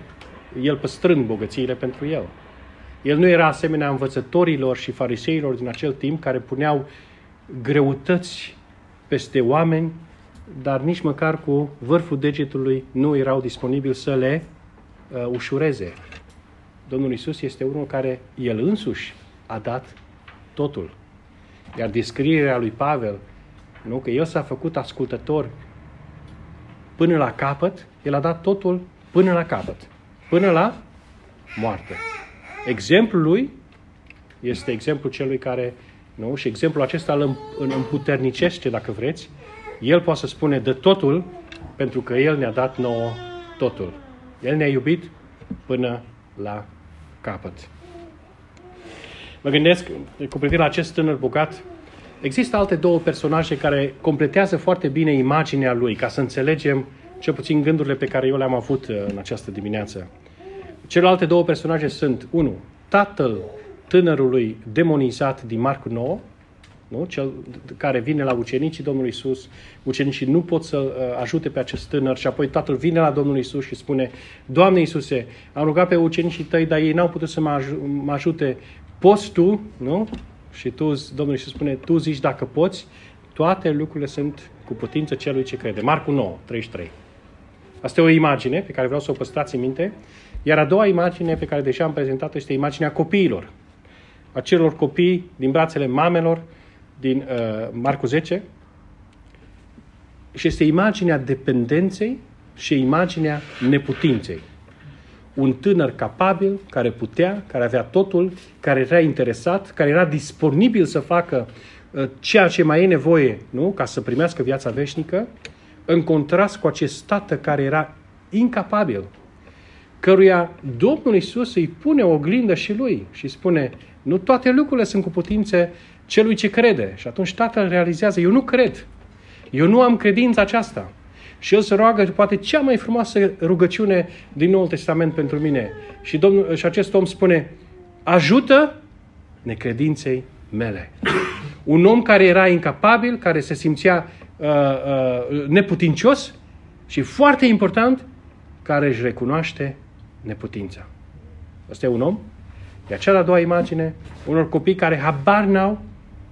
el 0.62 0.78
păstrând 0.78 1.26
bogățiile 1.26 1.74
pentru 1.74 2.08
el. 2.08 2.24
El 3.02 3.18
nu 3.18 3.28
era 3.28 3.48
asemenea 3.48 3.90
învățătorilor 3.90 4.78
și 4.78 4.92
fariseilor 4.92 5.54
din 5.54 5.68
acel 5.68 5.94
timp 5.94 6.22
care 6.22 6.40
puneau 6.40 6.88
greutăți 7.62 8.58
peste 9.08 9.42
oameni, 9.42 9.92
dar 10.62 10.82
nici 10.82 11.02
măcar 11.02 11.40
cu 11.40 11.70
vârful 11.78 12.20
degetului 12.20 12.84
nu 12.92 13.16
erau 13.16 13.42
disponibili 13.42 13.96
să 13.96 14.16
le 14.16 14.44
uh, 15.12 15.26
ușureze. 15.28 15.94
Domnul 16.90 17.12
Isus 17.12 17.42
este 17.42 17.64
unul 17.64 17.86
care 17.86 18.20
el 18.36 18.60
însuși 18.60 19.14
a 19.46 19.60
dat 19.60 19.94
totul. 20.54 20.90
Iar 21.78 21.90
descrierea 21.90 22.58
lui 22.58 22.70
Pavel 22.70 23.16
nu? 23.88 23.98
Că 23.98 24.10
el 24.10 24.26
s-a 24.26 24.42
făcut 24.42 24.78
ascultător 24.78 25.50
până 26.96 27.18
la 27.18 27.32
capăt, 27.32 27.88
el 28.04 28.14
a 28.14 28.20
dat 28.20 28.42
totul 28.42 28.82
până 29.12 29.34
la 29.34 29.46
capăt, 29.46 29.88
până 30.30 30.52
la 30.52 30.76
moarte. 31.56 31.94
Exemplul 32.66 33.22
lui 33.22 33.50
este 34.40 34.72
exemplul 34.72 35.12
celui 35.12 35.38
care 35.38 35.74
Nu? 36.16 36.36
Și 36.36 36.48
exemplul 36.48 36.84
acesta 36.84 37.14
îl 37.14 37.72
împuternicește, 37.76 38.70
dacă 38.70 38.92
vreți. 38.92 39.30
El 39.80 40.02
poate 40.02 40.20
să 40.20 40.28
spune 40.28 40.60
de 40.60 40.74
totul, 40.74 41.24
pentru 41.76 42.02
că 42.02 42.14
El 42.14 42.38
ne-a 42.38 42.52
dat 42.52 42.78
nouă 42.78 43.12
totul. 43.58 43.94
El 44.42 44.56
ne-a 44.56 44.68
iubit 44.68 45.04
până 45.66 46.02
la 46.42 46.66
capăt. 47.22 47.70
Mă 49.42 49.50
gândesc, 49.50 49.88
cu 50.30 50.38
privire 50.38 50.58
la 50.58 50.66
acest 50.66 50.94
tânăr 50.94 51.16
bogat, 51.16 51.64
există 52.24 52.58
alte 52.58 52.76
două 52.76 53.00
personaje 53.00 53.58
care 53.58 53.94
completează 54.02 54.58
foarte 54.58 54.88
bine 54.88 55.14
imaginea 55.14 55.74
lui, 55.74 55.96
ca 55.96 56.08
să 56.08 56.20
înțelegem 56.20 56.86
cel 57.20 57.34
puțin 57.34 57.62
gândurile 57.62 57.96
pe 57.96 58.06
care 58.06 58.28
eu 58.28 58.38
le-am 58.38 58.54
avut 58.54 58.88
uh, 58.88 59.06
în 59.08 59.18
această 59.18 59.52
dimineață. 59.52 60.08
Celelalte 60.88 61.26
două 61.26 61.44
personaje 61.44 61.88
sunt, 61.88 62.28
unu, 62.32 62.54
tatăl 62.88 63.38
tânărului 63.88 64.58
demonizat 64.74 65.44
din 65.44 65.60
Marcu 65.60 65.90
9, 65.90 66.20
nu? 66.88 67.06
cel 67.06 67.32
care 67.78 68.00
vine 68.00 68.24
la 68.24 68.34
ucenicii 68.34 68.84
Domnului 68.84 69.10
Isus, 69.10 69.50
ucenicii 69.84 70.28
nu 70.28 70.42
pot 70.42 70.64
să 70.64 70.78
uh, 70.78 71.20
ajute 71.22 71.50
pe 71.50 71.60
acest 71.60 71.90
tânăr 71.90 72.18
și 72.18 72.28
apoi 72.28 72.48
tatăl 72.48 72.76
vine 72.76 73.00
la 73.00 73.12
Domnul 73.12 73.38
Isus 73.38 73.66
și 73.66 73.76
spune, 73.76 74.12
Doamne 74.46 74.80
Iisuse, 74.80 75.28
am 75.54 75.66
rugat 75.66 75.88
pe 75.88 75.96
ucenicii 75.96 76.44
tăi, 76.44 76.66
dar 76.66 76.80
ei 76.80 76.94
n-au 76.94 77.10
putut 77.10 77.30
să 77.30 77.42
mă, 77.42 77.60
aj- 77.60 78.04
mă 78.04 78.12
ajute, 78.12 78.58
poți 79.00 79.32
tu, 79.32 79.62
nu? 79.78 80.08
Și 80.54 80.70
tu, 80.70 80.94
Domnul 81.16 81.36
Iisus 81.36 81.54
spune, 81.54 81.74
tu 81.74 81.98
zici 81.98 82.20
dacă 82.20 82.46
poți, 82.46 82.88
toate 83.34 83.72
lucrurile 83.72 84.06
sunt 84.06 84.52
cu 84.66 84.74
putință 84.74 85.16
celui 85.16 85.44
ce 85.44 85.58
crede. 85.58 85.82
Marcu 85.82 86.12
9, 86.12 86.38
33. 86.46 86.92
Asta 87.82 88.02
e 88.02 88.04
o 88.04 88.10
imagine 88.10 88.60
pe 88.60 88.72
care 88.72 88.86
vreau 88.86 89.02
să 89.02 89.12
o 89.12 89.14
păstrați 89.14 89.56
în 89.56 89.62
minte. 89.62 89.94
Iar 90.44 90.58
a 90.58 90.66
doua 90.66 90.88
imagine 90.88 91.36
pe 91.36 91.46
care 91.46 91.62
deja 91.62 91.84
am 91.84 91.94
prezentat-o 91.94 92.38
este 92.38 92.54
imaginea 92.54 92.92
copiilor. 92.92 93.50
Acelor 94.32 94.76
copii 94.76 95.30
din 95.36 95.52
brațele 95.52 95.88
mamelor, 95.88 96.42
din 97.00 97.18
uh, 97.18 97.68
Marcu 97.72 98.06
10. 98.06 98.44
Și 100.34 100.48
este 100.48 100.64
imaginea 100.64 101.18
dependenței 101.18 102.20
și 102.56 102.80
imaginea 102.80 103.42
neputinței. 103.70 104.40
Un 105.34 105.54
tânăr 105.54 105.92
capabil, 105.96 106.60
care 106.70 106.92
putea, 106.92 107.44
care 107.48 107.64
avea 107.64 107.82
totul, 107.82 108.32
care 108.60 108.80
era 108.80 109.00
interesat, 109.00 109.72
care 109.72 109.90
era 109.90 110.06
disponibil 110.06 110.86
să 110.86 111.00
facă 111.00 111.48
uh, 111.92 112.10
ceea 112.20 112.48
ce 112.48 112.64
mai 112.64 112.84
e 112.84 112.88
nevoie, 112.88 113.38
nu? 113.50 113.72
Ca 113.72 113.86
să 113.86 114.02
primească 114.02 114.44
viața 114.44 114.70
veșnică, 114.70 115.28
în 115.86 116.04
contrast 116.04 116.58
cu 116.58 116.68
acest 116.68 117.04
tată 117.04 117.38
care 117.38 117.62
era 117.62 117.96
incapabil, 118.30 119.04
căruia 120.00 120.52
Domnul 120.78 121.16
Isus 121.16 121.56
îi 121.56 121.68
pune 121.68 122.04
o 122.04 122.14
oglindă 122.14 122.54
și 122.54 122.74
lui 122.74 123.06
și 123.12 123.28
spune, 123.28 123.72
nu 124.02 124.18
toate 124.18 124.52
lucrurile 124.52 124.86
sunt 124.86 125.04
cu 125.04 125.10
putințe 125.10 125.72
celui 126.06 126.36
ce 126.36 126.50
crede. 126.50 126.94
Și 126.96 127.08
atunci 127.08 127.34
tatăl 127.34 127.68
realizează, 127.68 128.20
eu 128.20 128.32
nu 128.32 128.42
cred. 128.42 128.86
Eu 129.50 129.68
nu 129.68 129.82
am 129.82 129.98
credința 129.98 130.42
aceasta. 130.42 130.92
Și 131.44 131.56
el 131.56 131.62
se 131.62 131.76
roagă, 131.76 132.04
poate, 132.04 132.36
cea 132.36 132.60
mai 132.60 132.78
frumoasă 132.78 133.32
rugăciune 133.42 134.08
din 134.34 134.50
Noul 134.50 134.68
Testament 134.68 135.14
pentru 135.14 135.40
mine. 135.40 135.72
Și, 136.02 136.18
Domnul, 136.18 136.56
și 136.56 136.66
acest 136.66 136.94
om 136.94 137.06
spune, 137.06 137.52
ajută 138.04 138.76
necredinței 139.42 140.24
mele. 140.50 140.92
Un 141.64 141.86
om 141.86 142.02
care 142.02 142.26
era 142.26 142.48
incapabil, 142.48 143.18
care 143.18 143.40
se 143.40 143.54
simțea 143.54 144.08
uh, 144.36 144.48
uh, 144.48 145.48
neputincios 145.48 146.36
și, 146.88 147.02
foarte 147.02 147.46
important, 147.46 148.06
care 148.62 148.88
își 148.88 149.02
recunoaște 149.02 149.76
neputința. 150.22 150.86
Asta 151.70 151.86
e 151.86 151.90
un 151.90 152.02
om. 152.02 152.20
Iar 152.90 153.00
cea 153.00 153.12
de-a 153.12 153.24
doua 153.24 153.40
imagine, 153.40 153.94
unor 154.28 154.50
copii 154.50 154.76
care 154.76 154.98
habar 154.98 155.44
n-au 155.44 155.82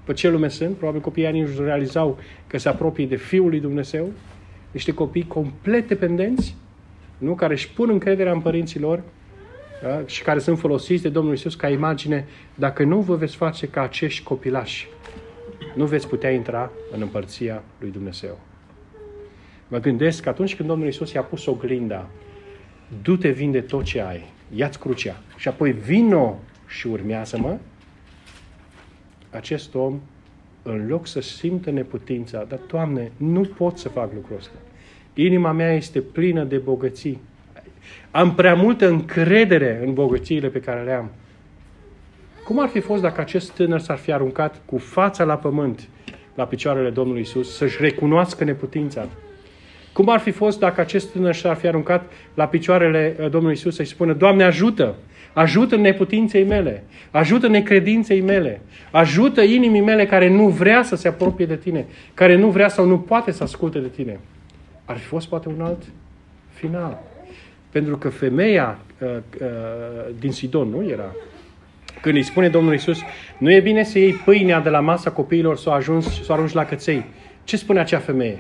pe 0.03 0.13
ce 0.13 0.29
lume 0.29 0.47
sunt, 0.47 0.75
probabil 0.75 1.01
copiii 1.01 1.31
nici 1.31 1.57
nu 1.57 1.63
realizau 1.63 2.19
că 2.47 2.57
se 2.57 2.69
apropie 2.69 3.05
de 3.05 3.15
Fiul 3.15 3.49
lui 3.49 3.59
Dumnezeu, 3.59 4.09
niște 4.71 4.93
copii 4.93 5.27
complet 5.27 5.87
dependenți, 5.87 6.55
nu? 7.17 7.35
care 7.35 7.53
își 7.53 7.69
pun 7.69 7.89
încrederea 7.89 8.31
în 8.31 8.41
părinților 8.41 9.03
da? 9.83 10.03
și 10.05 10.23
care 10.23 10.39
sunt 10.39 10.59
folosiți 10.59 11.01
de 11.01 11.09
Domnul 11.09 11.33
Isus 11.33 11.55
ca 11.55 11.69
imagine, 11.69 12.27
dacă 12.55 12.83
nu 12.83 12.99
vă 12.99 13.15
veți 13.15 13.35
face 13.35 13.67
ca 13.67 13.81
acești 13.81 14.23
copilași, 14.23 14.87
nu 15.75 15.85
veți 15.85 16.07
putea 16.07 16.31
intra 16.31 16.71
în 16.91 17.01
împărția 17.01 17.63
lui 17.79 17.91
Dumnezeu. 17.91 18.39
Mă 19.67 19.79
gândesc 19.79 20.23
că 20.23 20.29
atunci 20.29 20.55
când 20.55 20.69
Domnul 20.69 20.87
Isus 20.87 21.11
i-a 21.11 21.23
pus 21.23 21.45
oglinda, 21.45 22.09
du-te, 23.01 23.29
vinde 23.29 23.61
tot 23.61 23.83
ce 23.83 24.01
ai, 24.01 24.31
ia-ți 24.55 24.79
crucea 24.79 25.21
și 25.37 25.47
apoi 25.47 25.71
vino 25.71 26.39
și 26.67 26.87
urmează-mă, 26.87 27.57
acest 29.29 29.75
om, 29.75 29.99
în 30.63 30.87
loc 30.87 31.07
să 31.07 31.21
simtă 31.21 31.71
neputința, 31.71 32.45
dar, 32.49 32.59
Doamne, 32.67 33.11
nu 33.17 33.41
pot 33.41 33.77
să 33.77 33.89
fac 33.89 34.13
lucrul 34.13 34.37
ăsta. 34.37 34.55
Inima 35.13 35.51
mea 35.51 35.73
este 35.73 35.99
plină 35.99 36.43
de 36.43 36.57
bogății. 36.57 37.21
Am 38.11 38.35
prea 38.35 38.55
multă 38.55 38.87
încredere 38.87 39.81
în 39.85 39.93
bogățiile 39.93 40.47
pe 40.47 40.59
care 40.59 40.83
le 40.83 40.91
am. 40.91 41.09
Cum 42.43 42.59
ar 42.59 42.67
fi 42.67 42.79
fost 42.79 43.01
dacă 43.01 43.21
acest 43.21 43.51
tânăr 43.51 43.79
s-ar 43.79 43.97
fi 43.97 44.11
aruncat 44.11 44.61
cu 44.65 44.77
fața 44.77 45.23
la 45.23 45.35
pământ 45.35 45.87
la 46.35 46.45
picioarele 46.45 46.89
Domnului 46.89 47.21
Isus, 47.21 47.55
să-și 47.55 47.77
recunoască 47.81 48.43
neputința? 48.43 49.07
Cum 49.93 50.09
ar 50.09 50.19
fi 50.19 50.31
fost 50.31 50.59
dacă 50.59 50.81
acest 50.81 51.11
tânăr 51.11 51.33
s-ar 51.33 51.55
fi 51.55 51.67
aruncat 51.67 52.11
la 52.33 52.47
picioarele 52.47 53.15
uh, 53.19 53.29
Domnului 53.29 53.55
Isus 53.55 53.75
să-i 53.75 53.85
spună, 53.85 54.13
Doamne, 54.13 54.43
ajută! 54.43 54.95
Ajută 55.33 55.75
neputinței 55.75 56.43
mele, 56.43 56.83
ajută 57.11 57.47
necredinței 57.47 58.21
mele, 58.21 58.61
ajută 58.91 59.41
inimii 59.41 59.81
mele 59.81 60.05
care 60.05 60.29
nu 60.29 60.47
vrea 60.47 60.83
să 60.83 60.95
se 60.95 61.07
apropie 61.07 61.45
de 61.45 61.55
tine, 61.55 61.85
care 62.13 62.35
nu 62.35 62.49
vrea 62.49 62.67
sau 62.67 62.85
nu 62.85 62.99
poate 62.99 63.31
să 63.31 63.43
asculte 63.43 63.79
de 63.79 63.87
tine. 63.87 64.19
Ar 64.85 64.97
fi 64.97 65.05
fost 65.05 65.27
poate 65.27 65.49
un 65.49 65.61
alt 65.61 65.83
final. 66.49 67.03
Pentru 67.69 67.97
că 67.97 68.09
femeia 68.09 68.79
uh, 68.99 69.09
uh, 69.41 69.47
din 70.19 70.31
Sidon, 70.31 70.67
nu 70.69 70.89
era? 70.89 71.15
Când 72.01 72.15
îi 72.15 72.23
spune 72.23 72.49
Domnul 72.49 72.73
Isus, 72.73 72.99
nu 73.37 73.51
e 73.51 73.59
bine 73.59 73.83
să 73.83 73.99
iei 73.99 74.13
pâinea 74.13 74.59
de 74.59 74.69
la 74.69 74.79
masa 74.79 75.11
copiilor 75.11 75.57
să 75.57 75.69
o 75.69 75.71
ajungi, 75.71 76.07
să 76.07 76.25
o 76.29 76.33
arunci 76.33 76.51
la 76.51 76.65
căței. 76.65 77.05
Ce 77.43 77.57
spune 77.57 77.79
acea 77.79 77.99
femeie? 77.99 78.37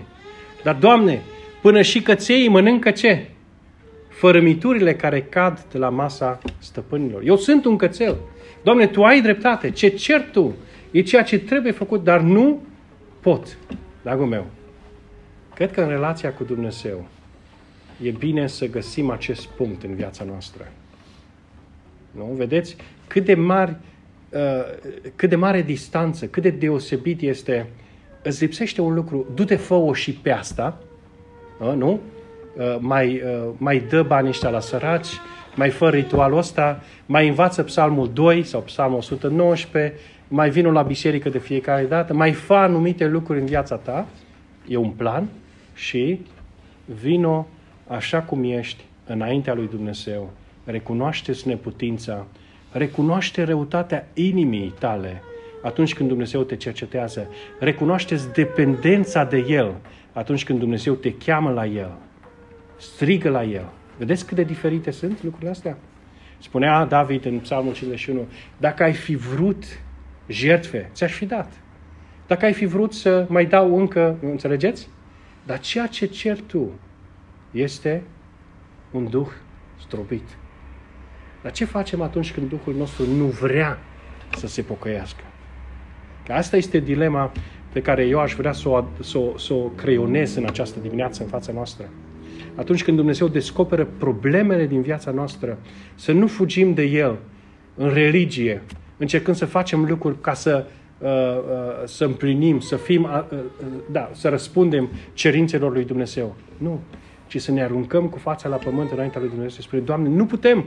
Dar, 0.63 0.75
Doamne, 0.75 1.21
până 1.61 1.81
și 1.81 2.01
căței 2.01 2.47
mănâncă 2.47 2.91
ce? 2.91 3.25
Fărămiturile 4.21 4.95
care 4.95 5.21
cad 5.21 5.65
de 5.71 5.77
la 5.77 5.89
masa 5.89 6.39
stăpânilor. 6.57 7.21
Eu 7.25 7.35
sunt 7.35 7.65
un 7.65 7.77
cățel. 7.77 8.17
Doamne, 8.63 8.87
Tu 8.87 9.03
ai 9.03 9.21
dreptate. 9.21 9.71
Ce 9.71 9.87
cer 9.87 10.29
Tu 10.31 10.55
e 10.91 11.01
ceea 11.01 11.23
ce 11.23 11.39
trebuie 11.39 11.71
făcut, 11.71 12.03
dar 12.03 12.19
nu 12.19 12.61
pot. 13.19 13.57
Dragul 14.01 14.25
meu, 14.25 14.45
cred 15.53 15.71
că 15.71 15.81
în 15.81 15.87
relația 15.87 16.33
cu 16.33 16.43
Dumnezeu 16.43 17.07
e 18.01 18.09
bine 18.09 18.47
să 18.47 18.67
găsim 18.67 19.09
acest 19.09 19.45
punct 19.45 19.83
în 19.83 19.95
viața 19.95 20.23
noastră. 20.23 20.71
Nu? 22.11 22.33
Vedeți 22.35 22.75
cât 23.07 23.25
de 23.25 23.33
mari 23.33 23.75
uh, 24.29 24.39
cât 25.15 25.29
de 25.29 25.35
mare 25.35 25.61
distanță, 25.61 26.25
cât 26.25 26.43
de 26.43 26.49
deosebit 26.49 27.21
este, 27.21 27.67
îți 28.23 28.43
lipsește 28.43 28.81
un 28.81 28.93
lucru, 28.93 29.25
du-te, 29.33 29.55
fă 29.55 29.91
și 29.93 30.13
pe 30.13 30.31
asta, 30.31 30.79
uh, 31.59 31.73
nu? 31.75 31.99
Uh, 32.57 32.75
mai, 32.79 33.21
uh, 33.25 33.49
mai 33.57 33.83
dă 33.89 34.03
banii 34.03 34.29
ăștia 34.29 34.49
la 34.49 34.59
săraci, 34.59 35.07
mai 35.55 35.69
fă 35.69 35.89
ritualul 35.89 36.37
ăsta, 36.37 36.83
mai 37.05 37.27
învață 37.27 37.63
psalmul 37.63 38.09
2 38.13 38.43
sau 38.43 38.61
psalmul 38.61 38.97
119, 38.97 39.93
mai 40.27 40.49
vină 40.49 40.71
la 40.71 40.81
biserică 40.81 41.29
de 41.29 41.39
fiecare 41.39 41.83
dată, 41.83 42.13
mai 42.13 42.31
fă 42.31 42.53
anumite 42.53 43.07
lucruri 43.07 43.39
în 43.39 43.45
viața 43.45 43.75
ta, 43.75 44.07
e 44.67 44.75
un 44.75 44.89
plan 44.89 45.27
și 45.73 46.19
vino 46.85 47.47
așa 47.87 48.19
cum 48.19 48.43
ești 48.43 48.83
înaintea 49.05 49.53
lui 49.53 49.67
Dumnezeu. 49.67 50.29
Recunoaște-ți 50.63 51.47
neputința, 51.47 52.25
recunoaște 52.71 53.43
răutatea 53.43 54.07
inimii 54.13 54.73
tale 54.79 55.21
atunci 55.63 55.93
când 55.93 56.09
Dumnezeu 56.09 56.41
te 56.41 56.55
cercetează, 56.55 57.27
recunoaște-ți 57.59 58.33
dependența 58.33 59.23
de 59.23 59.45
El 59.47 59.73
atunci 60.13 60.43
când 60.43 60.59
Dumnezeu 60.59 60.93
te 60.93 61.13
cheamă 61.13 61.51
la 61.51 61.65
El 61.65 61.91
strigă 62.81 63.29
la 63.29 63.43
el. 63.43 63.69
Vedeți 63.97 64.25
cât 64.25 64.35
de 64.35 64.43
diferite 64.43 64.91
sunt 64.91 65.23
lucrurile 65.23 65.49
astea? 65.49 65.77
Spunea 66.37 66.85
David 66.85 67.25
în 67.25 67.39
Psalmul 67.39 67.73
51, 67.73 68.27
dacă 68.57 68.83
ai 68.83 68.93
fi 68.93 69.15
vrut 69.15 69.63
jertfe, 70.27 70.89
ți-aș 70.93 71.13
fi 71.13 71.25
dat. 71.25 71.51
Dacă 72.27 72.45
ai 72.45 72.53
fi 72.53 72.65
vrut 72.65 72.93
să 72.93 73.25
mai 73.29 73.45
dau 73.45 73.77
încă, 73.77 74.17
înțelegeți? 74.21 74.89
Dar 75.45 75.59
ceea 75.59 75.87
ce 75.87 76.05
cer 76.05 76.39
tu 76.41 76.71
este 77.51 78.03
un 78.91 79.09
duh 79.09 79.27
stropit. 79.79 80.37
Dar 81.41 81.51
ce 81.51 81.65
facem 81.65 82.01
atunci 82.01 82.33
când 82.33 82.49
Duhul 82.49 82.75
nostru 82.75 83.05
nu 83.05 83.25
vrea 83.25 83.77
să 84.37 84.47
se 84.47 84.61
pocăiască? 84.61 85.23
Că 86.25 86.33
asta 86.33 86.57
este 86.57 86.79
dilema 86.79 87.31
pe 87.73 87.81
care 87.81 88.05
eu 88.05 88.19
aș 88.19 88.33
vrea 88.33 88.51
să 88.51 88.69
o, 88.69 88.85
să, 88.99 89.17
o, 89.17 89.37
să 89.37 89.53
o 89.53 89.63
creionez 89.63 90.35
în 90.35 90.45
această 90.45 90.79
dimineață 90.79 91.23
în 91.23 91.29
fața 91.29 91.51
noastră 91.51 91.89
atunci 92.55 92.83
când 92.83 92.97
Dumnezeu 92.97 93.27
descoperă 93.27 93.87
problemele 93.97 94.65
din 94.65 94.81
viața 94.81 95.11
noastră, 95.11 95.57
să 95.95 96.11
nu 96.11 96.27
fugim 96.27 96.73
de 96.73 96.83
El 96.83 97.17
în 97.75 97.89
religie, 97.93 98.61
încercând 98.97 99.37
să 99.37 99.45
facem 99.45 99.85
lucruri 99.85 100.21
ca 100.21 100.33
să 100.33 100.65
uh, 100.97 101.09
uh, 101.09 101.83
să 101.83 102.05
împlinim, 102.05 102.59
să 102.59 102.75
fim, 102.75 103.03
uh, 103.03 103.23
uh, 103.31 103.37
da, 103.91 104.09
să 104.13 104.29
răspundem 104.29 104.89
cerințelor 105.13 105.71
lui 105.71 105.83
Dumnezeu. 105.83 106.35
Nu. 106.57 106.79
Ci 107.27 107.41
să 107.41 107.51
ne 107.51 107.63
aruncăm 107.63 108.07
cu 108.07 108.17
fața 108.17 108.49
la 108.49 108.55
pământ 108.55 108.91
înaintea 108.91 109.19
lui 109.19 109.29
Dumnezeu 109.29 109.55
și 109.55 109.67
spune, 109.67 109.81
Doamne, 109.81 110.09
nu 110.09 110.25
putem. 110.25 110.65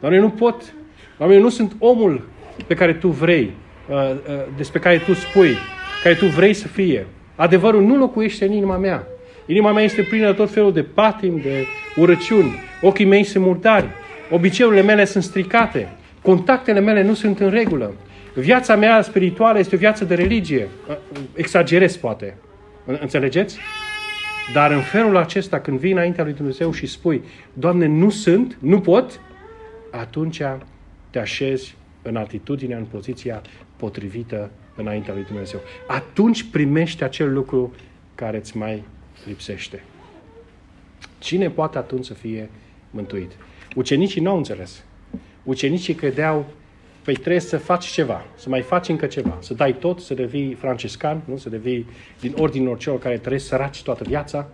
Doamne, 0.00 0.18
nu 0.18 0.30
pot. 0.30 0.74
Doamne, 1.18 1.36
eu 1.36 1.42
nu 1.42 1.48
sunt 1.48 1.76
omul 1.78 2.28
pe 2.66 2.74
care 2.74 2.92
Tu 2.92 3.08
vrei, 3.08 3.52
uh, 3.88 3.96
uh, 3.96 4.16
despre 4.56 4.78
care 4.78 4.98
Tu 4.98 5.12
spui, 5.12 5.54
care 6.02 6.14
Tu 6.14 6.26
vrei 6.26 6.54
să 6.54 6.68
fie. 6.68 7.06
Adevărul 7.36 7.82
nu 7.82 7.96
locuiește 7.96 8.44
în 8.44 8.52
inima 8.52 8.76
mea. 8.76 9.06
Inima 9.46 9.72
mea 9.72 9.82
este 9.82 10.02
plină 10.02 10.26
de 10.26 10.32
tot 10.32 10.50
felul 10.50 10.72
de 10.72 10.82
patim, 10.82 11.40
de 11.40 11.66
urăciuni. 11.96 12.54
Ochii 12.82 13.04
mei 13.04 13.24
sunt 13.24 13.44
murdari. 13.44 13.86
Obiceiurile 14.30 14.82
mele 14.82 15.04
sunt 15.04 15.22
stricate. 15.22 15.88
Contactele 16.22 16.80
mele 16.80 17.02
nu 17.02 17.14
sunt 17.14 17.40
în 17.40 17.50
regulă. 17.50 17.94
Viața 18.34 18.76
mea 18.76 19.02
spirituală 19.02 19.58
este 19.58 19.74
o 19.74 19.78
viață 19.78 20.04
de 20.04 20.14
religie. 20.14 20.68
Exagerez, 21.34 21.96
poate. 21.96 22.36
Înțelegeți? 23.00 23.58
Dar 24.54 24.70
în 24.70 24.80
felul 24.80 25.16
acesta, 25.16 25.60
când 25.60 25.78
vii 25.78 25.92
înaintea 25.92 26.24
lui 26.24 26.32
Dumnezeu 26.32 26.72
și 26.72 26.86
spui, 26.86 27.22
Doamne, 27.52 27.86
nu 27.86 28.10
sunt, 28.10 28.56
nu 28.60 28.80
pot, 28.80 29.20
atunci 29.90 30.42
te 31.10 31.18
așezi 31.18 31.76
în 32.02 32.16
atitudinea, 32.16 32.76
în 32.76 32.84
poziția 32.84 33.42
potrivită 33.76 34.50
înaintea 34.76 35.14
lui 35.14 35.24
Dumnezeu. 35.24 35.60
Atunci 35.86 36.42
primești 36.42 37.02
acel 37.02 37.32
lucru 37.32 37.74
care 38.14 38.36
îți 38.36 38.56
mai 38.56 38.84
lipsește. 39.26 39.82
Cine 41.18 41.50
poate 41.50 41.78
atunci 41.78 42.04
să 42.04 42.14
fie 42.14 42.50
mântuit? 42.90 43.32
Ucenicii 43.74 44.20
nu 44.20 44.30
au 44.30 44.36
înțeles. 44.36 44.84
Ucenicii 45.42 45.94
credeau, 45.94 46.46
păi 47.04 47.14
trebuie 47.14 47.40
să 47.40 47.58
faci 47.58 47.86
ceva, 47.86 48.24
să 48.34 48.48
mai 48.48 48.60
faci 48.60 48.88
încă 48.88 49.06
ceva, 49.06 49.38
să 49.40 49.54
dai 49.54 49.74
tot, 49.78 50.00
să 50.00 50.14
devii 50.14 50.54
franciscan, 50.54 51.22
nu? 51.24 51.36
să 51.36 51.48
devii 51.48 51.86
din 52.20 52.34
ordinul 52.38 52.76
celor 52.76 52.98
care 52.98 53.18
trăiesc 53.18 53.46
săraci 53.46 53.82
toată 53.82 54.04
viața, 54.04 54.48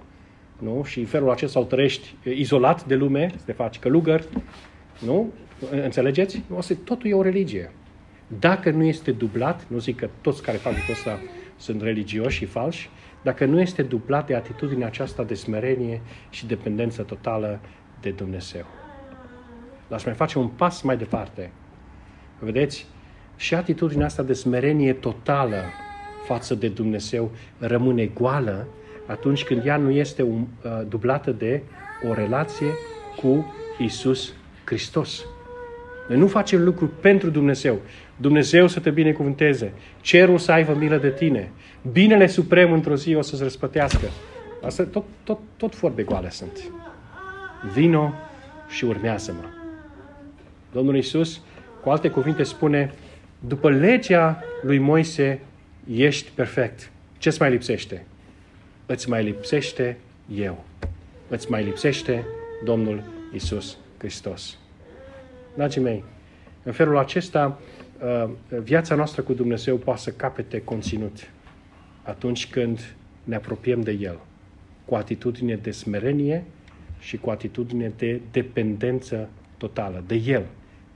nu? 0.59 0.85
și 0.85 0.99
în 0.99 1.07
felul 1.07 1.31
acesta 1.31 1.59
sau 1.61 1.69
trăiești 1.69 2.15
izolat 2.25 2.85
de 2.85 2.95
lume, 2.95 3.31
să 3.37 3.43
te 3.45 3.53
faci 3.53 3.79
călugăr, 3.79 4.25
nu? 4.99 5.33
Înțelegeți? 5.71 6.43
Nu, 6.47 6.57
asta, 6.57 6.75
totul 6.85 7.11
e 7.11 7.15
o 7.15 7.23
religie. 7.23 7.73
Dacă 8.39 8.71
nu 8.71 8.85
este 8.85 9.11
dublat, 9.13 9.67
nu 9.69 9.79
zic 9.79 9.97
că 9.97 10.09
toți 10.21 10.43
care 10.43 10.57
fac 10.57 10.73
lucrul 10.73 10.95
ăsta 10.95 11.21
sunt 11.57 11.83
religioși 11.83 12.37
și 12.37 12.45
falși, 12.45 12.91
dacă 13.23 13.45
nu 13.45 13.61
este 13.61 13.83
dublat 13.83 14.27
de 14.27 14.35
atitudinea 14.35 14.87
aceasta 14.87 15.23
de 15.23 15.35
smerenie 15.35 16.01
și 16.31 16.47
dependență 16.47 17.03
totală 17.03 17.61
de 18.01 18.11
Dumnezeu. 18.11 18.65
Dar 19.89 20.03
mai 20.05 20.15
face 20.15 20.39
un 20.39 20.49
pas 20.49 20.83
mai 20.83 20.97
departe. 20.97 21.51
Vedeți? 22.39 22.87
Și 23.37 23.55
atitudinea 23.55 24.07
asta 24.07 24.23
de 24.23 24.33
smerenie 24.33 24.93
totală 24.93 25.63
față 26.27 26.55
de 26.55 26.69
Dumnezeu 26.69 27.31
rămâne 27.59 28.07
goală 28.07 28.67
atunci 29.07 29.45
când 29.45 29.67
ea 29.67 29.77
nu 29.77 29.91
este 29.91 30.23
un, 30.23 30.47
uh, 30.65 30.71
dublată 30.89 31.31
de 31.31 31.63
o 32.09 32.15
relație 32.15 32.73
cu 33.17 33.55
Isus 33.79 34.33
Hristos. 34.65 35.25
Noi 36.09 36.19
nu 36.19 36.27
facem 36.27 36.65
lucruri 36.65 36.91
pentru 36.91 37.31
Dumnezeu. 37.31 37.79
Dumnezeu 38.21 38.67
să 38.67 38.81
te 38.81 38.91
binecuvânteze. 38.91 39.73
Cerul 40.01 40.39
să 40.39 40.53
aibă 40.53 40.75
milă 40.75 40.97
de 40.97 41.11
tine. 41.11 41.51
Binele 41.93 42.27
suprem 42.27 42.73
într-o 42.73 42.97
zi 42.97 43.15
o 43.15 43.23
să-ți 43.23 43.43
răspătească. 43.43 44.07
Asta 44.63 44.85
tot, 44.85 45.05
tot, 45.25 45.39
tot 45.57 45.77
vorbe 45.77 46.03
goale 46.03 46.31
sunt. 46.31 46.71
Vino 47.73 48.13
și 48.69 48.85
urmează-mă. 48.85 49.45
Domnul 50.73 50.95
Iisus, 50.95 51.41
cu 51.83 51.91
alte 51.91 52.09
cuvinte, 52.09 52.43
spune, 52.43 52.93
după 53.39 53.71
legea 53.71 54.45
lui 54.63 54.79
Moise, 54.79 55.41
ești 55.95 56.31
perfect. 56.35 56.91
Ce-ți 57.19 57.41
mai 57.41 57.51
lipsește? 57.51 58.07
Îți 58.87 59.09
mai 59.09 59.25
lipsește 59.25 59.97
eu. 60.35 60.65
Îți 61.29 61.51
mai 61.51 61.65
lipsește 61.65 62.27
Domnul 62.65 63.03
Isus 63.35 63.77
Hristos. 63.99 64.59
Dragii 65.55 65.83
mei, 65.83 66.05
în 66.63 66.73
felul 66.73 66.99
acesta, 66.99 67.59
uh, 67.61 67.80
viața 68.63 68.95
noastră 68.95 69.23
cu 69.23 69.33
Dumnezeu 69.33 69.77
poate 69.77 70.01
să 70.01 70.11
capete 70.11 70.63
conținut 70.63 71.31
atunci 72.03 72.51
când 72.51 72.95
ne 73.25 73.35
apropiem 73.35 73.81
de 73.81 73.91
El, 73.91 74.19
cu 74.85 74.95
atitudine 74.95 75.55
de 75.55 75.71
smerenie 75.71 76.45
și 76.99 77.17
cu 77.17 77.31
atitudine 77.31 77.93
de 77.97 78.21
dependență 78.31 79.29
totală 79.57 80.05
de 80.07 80.15
El, 80.15 80.47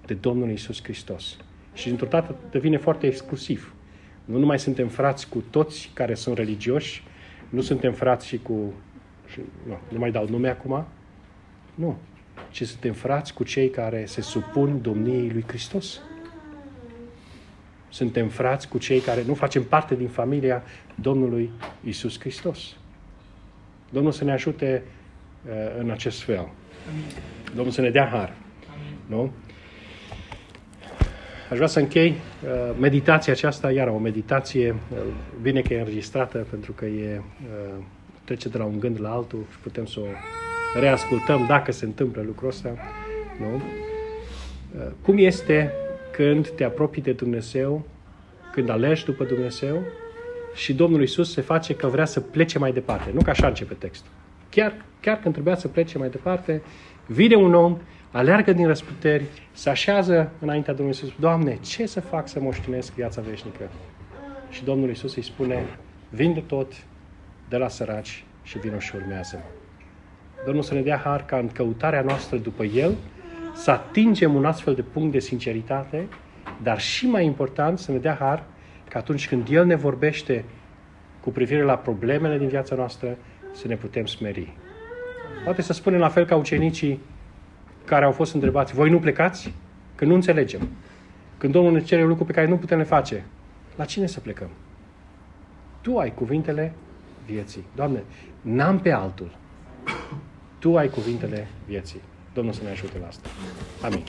de 0.07 0.15
Domnul 0.15 0.51
Isus 0.51 0.83
Hristos. 0.83 1.37
Și 1.75 1.87
dintr-o 1.87 2.07
dată 2.07 2.37
devine 2.51 2.77
foarte 2.77 3.07
exclusiv. 3.07 3.75
Nu 4.25 4.39
numai 4.39 4.59
suntem 4.59 4.89
frați 4.89 5.29
cu 5.29 5.45
toți 5.51 5.91
care 5.95 6.15
sunt 6.15 6.37
religioși, 6.37 7.03
nu 7.49 7.61
suntem 7.61 7.93
frați 7.93 8.27
și 8.27 8.39
cu... 8.39 8.73
Și, 9.27 9.41
nu, 9.67 9.79
nu 9.89 9.99
mai 9.99 10.11
dau 10.11 10.29
nume 10.29 10.49
acum. 10.49 10.85
Nu. 11.75 11.97
Ci 12.51 12.63
suntem 12.63 12.93
frați 12.93 13.35
cu 13.35 13.45
cei 13.45 13.71
care 13.71 14.05
se 14.05 14.21
supun 14.21 14.83
domniei 14.83 15.31
lui 15.31 15.45
Hristos. 15.47 16.01
Suntem 17.95 18.29
frați 18.29 18.69
cu 18.69 18.79
cei 18.79 19.01
care 19.01 19.23
nu 19.27 19.35
facem 19.35 19.65
parte 19.65 19.95
din 19.95 20.09
familia 20.09 20.63
Domnului 20.95 21.51
Isus 21.85 22.19
Hristos. 22.19 22.77
Domnul 23.91 24.13
să 24.13 24.25
ne 24.25 24.33
ajute 24.33 24.83
uh, 25.47 25.53
în 25.79 25.91
acest 25.91 26.23
fel. 26.23 26.49
Domnul 27.55 27.73
să 27.73 27.81
ne 27.81 27.91
dea 27.91 28.07
har. 28.07 28.33
Nu? 29.07 29.33
Aș 31.51 31.57
vrea 31.57 31.67
să 31.67 31.79
închei 31.79 32.09
uh, 32.09 32.77
meditația 32.81 33.33
aceasta, 33.33 33.71
iar 33.71 33.89
o 33.89 33.99
meditație, 33.99 34.71
uh, 34.71 34.99
bine 35.43 35.61
că 35.61 35.75
e 35.75 35.79
înregistrată, 35.79 36.47
pentru 36.51 36.73
că 36.73 36.85
e, 36.85 37.21
uh, 37.21 37.83
trece 38.25 38.49
de 38.49 38.59
la 38.59 38.65
un 38.65 38.81
gând 38.81 39.01
la 39.01 39.11
altul 39.11 39.45
și 39.51 39.59
putem 39.59 39.87
să 39.87 40.01
o 40.01 40.07
reascultăm 40.81 41.45
dacă 41.47 41.73
se 41.73 41.85
întâmplă 41.85 42.23
lucrul 42.23 42.49
ăsta. 42.49 42.77
Nu? 43.39 43.55
Uh, 43.55 44.91
cum 45.03 45.19
este 45.19 45.73
când 46.17 46.49
te 46.49 46.65
apropii 46.65 47.03
de 47.03 47.13
Dumnezeu, 47.13 47.85
când 48.53 48.69
alegi 48.69 49.05
după 49.05 49.25
Dumnezeu 49.25 49.83
și 50.55 50.75
Domnul 50.75 51.03
Isus 51.03 51.33
se 51.33 51.41
face 51.41 51.75
că 51.75 51.87
vrea 51.87 52.05
să 52.05 52.21
plece 52.21 52.59
mai 52.59 52.73
departe. 52.73 53.11
Nu 53.13 53.23
că 53.23 53.31
așa 53.31 53.47
începe 53.47 53.75
textul. 53.75 54.11
Chiar, 54.51 54.85
chiar 55.01 55.19
când 55.19 55.35
trebuia 55.35 55.55
să 55.55 55.69
plece 55.69 55.99
mai 55.99 56.09
departe, 56.09 56.63
vine 57.07 57.35
un 57.35 57.55
om, 57.55 57.79
aleargă 58.11 58.53
din 58.53 58.67
răsputeri, 58.67 59.25
se 59.53 59.71
așează 59.71 60.31
înaintea 60.41 60.75
Domnului 60.75 61.01
Isus. 61.03 61.19
Doamne, 61.21 61.59
ce 61.63 61.87
să 61.87 62.01
fac 62.01 62.29
să 62.29 62.41
moștenesc 62.41 62.95
viața 62.95 63.21
veșnică? 63.21 63.71
Și 64.51 64.65
Domnul 64.65 64.91
Isus 64.91 65.17
îi 65.17 65.23
spune, 65.23 65.79
vinde 66.11 66.41
tot 66.41 66.73
de 67.49 67.57
la 67.57 67.69
săraci 67.69 68.25
și 68.43 68.59
vină 68.59 68.79
și 68.79 68.97
urmează 68.97 69.45
Domnul 70.45 70.63
să 70.63 70.75
ne 70.75 70.83
dea 70.83 70.97
har 70.97 71.25
ca 71.25 71.37
în 71.37 71.49
căutarea 71.49 72.03
noastră 72.03 72.37
după 72.37 72.65
El 72.65 72.95
să 73.55 73.71
atingem 73.71 74.35
un 74.35 74.45
astfel 74.45 74.75
de 74.75 74.83
punct 74.83 75.13
de 75.13 75.19
sinceritate, 75.19 76.09
dar 76.63 76.81
și 76.81 77.07
mai 77.07 77.25
important 77.25 77.79
să 77.79 77.93
ne 77.93 77.99
dea 77.99 78.17
har 78.21 78.43
că 78.89 78.99
atunci 78.99 79.29
când 79.29 79.49
El 79.51 79.67
ne 79.67 79.75
vorbește 79.75 80.45
cu 81.21 81.31
privire 81.31 81.63
la 81.63 81.77
problemele 81.77 82.39
din 82.39 82.49
viața 82.49 82.75
noastră, 82.75 83.17
să 83.53 83.69
ne 83.69 83.77
putem 83.77 84.07
smeri. 84.07 84.53
Poate 85.45 85.63
să 85.63 85.73
spunem 85.73 85.99
la 85.99 86.09
fel 86.09 86.25
ca 86.25 86.37
ucenicii 86.37 87.01
care 87.85 88.05
au 88.05 88.13
fost 88.13 88.35
întrebați, 88.35 88.75
voi 88.75 88.91
nu 88.91 88.99
plecați? 88.99 89.55
Că 89.95 90.05
nu 90.05 90.15
înțelegem. 90.15 90.69
Când 91.39 91.53
Domnul 91.53 91.73
ne 91.73 91.81
cere 91.81 92.05
lucruri 92.05 92.29
pe 92.29 92.35
care 92.35 92.47
nu 92.47 92.57
putem 92.57 92.79
le 92.79 92.85
face, 92.85 93.25
la 93.77 93.85
cine 93.85 94.07
să 94.07 94.21
plecăm? 94.21 94.49
Tu 95.81 95.99
ai 95.99 96.15
cuvintele 96.15 96.73
vieții. 97.27 97.65
Doamne, 97.75 98.03
n-am 98.41 98.79
pe 98.81 98.91
altul. 98.91 99.37
Tu 100.59 100.77
ai 100.77 100.89
cuvintele 100.89 101.49
vieții. 101.67 102.01
Domnul 102.35 102.55
să 102.55 102.61
ne 102.63 102.71
ajute 102.71 102.99
la 102.99 103.07
asta. 103.07 103.29
Amin. 103.83 104.05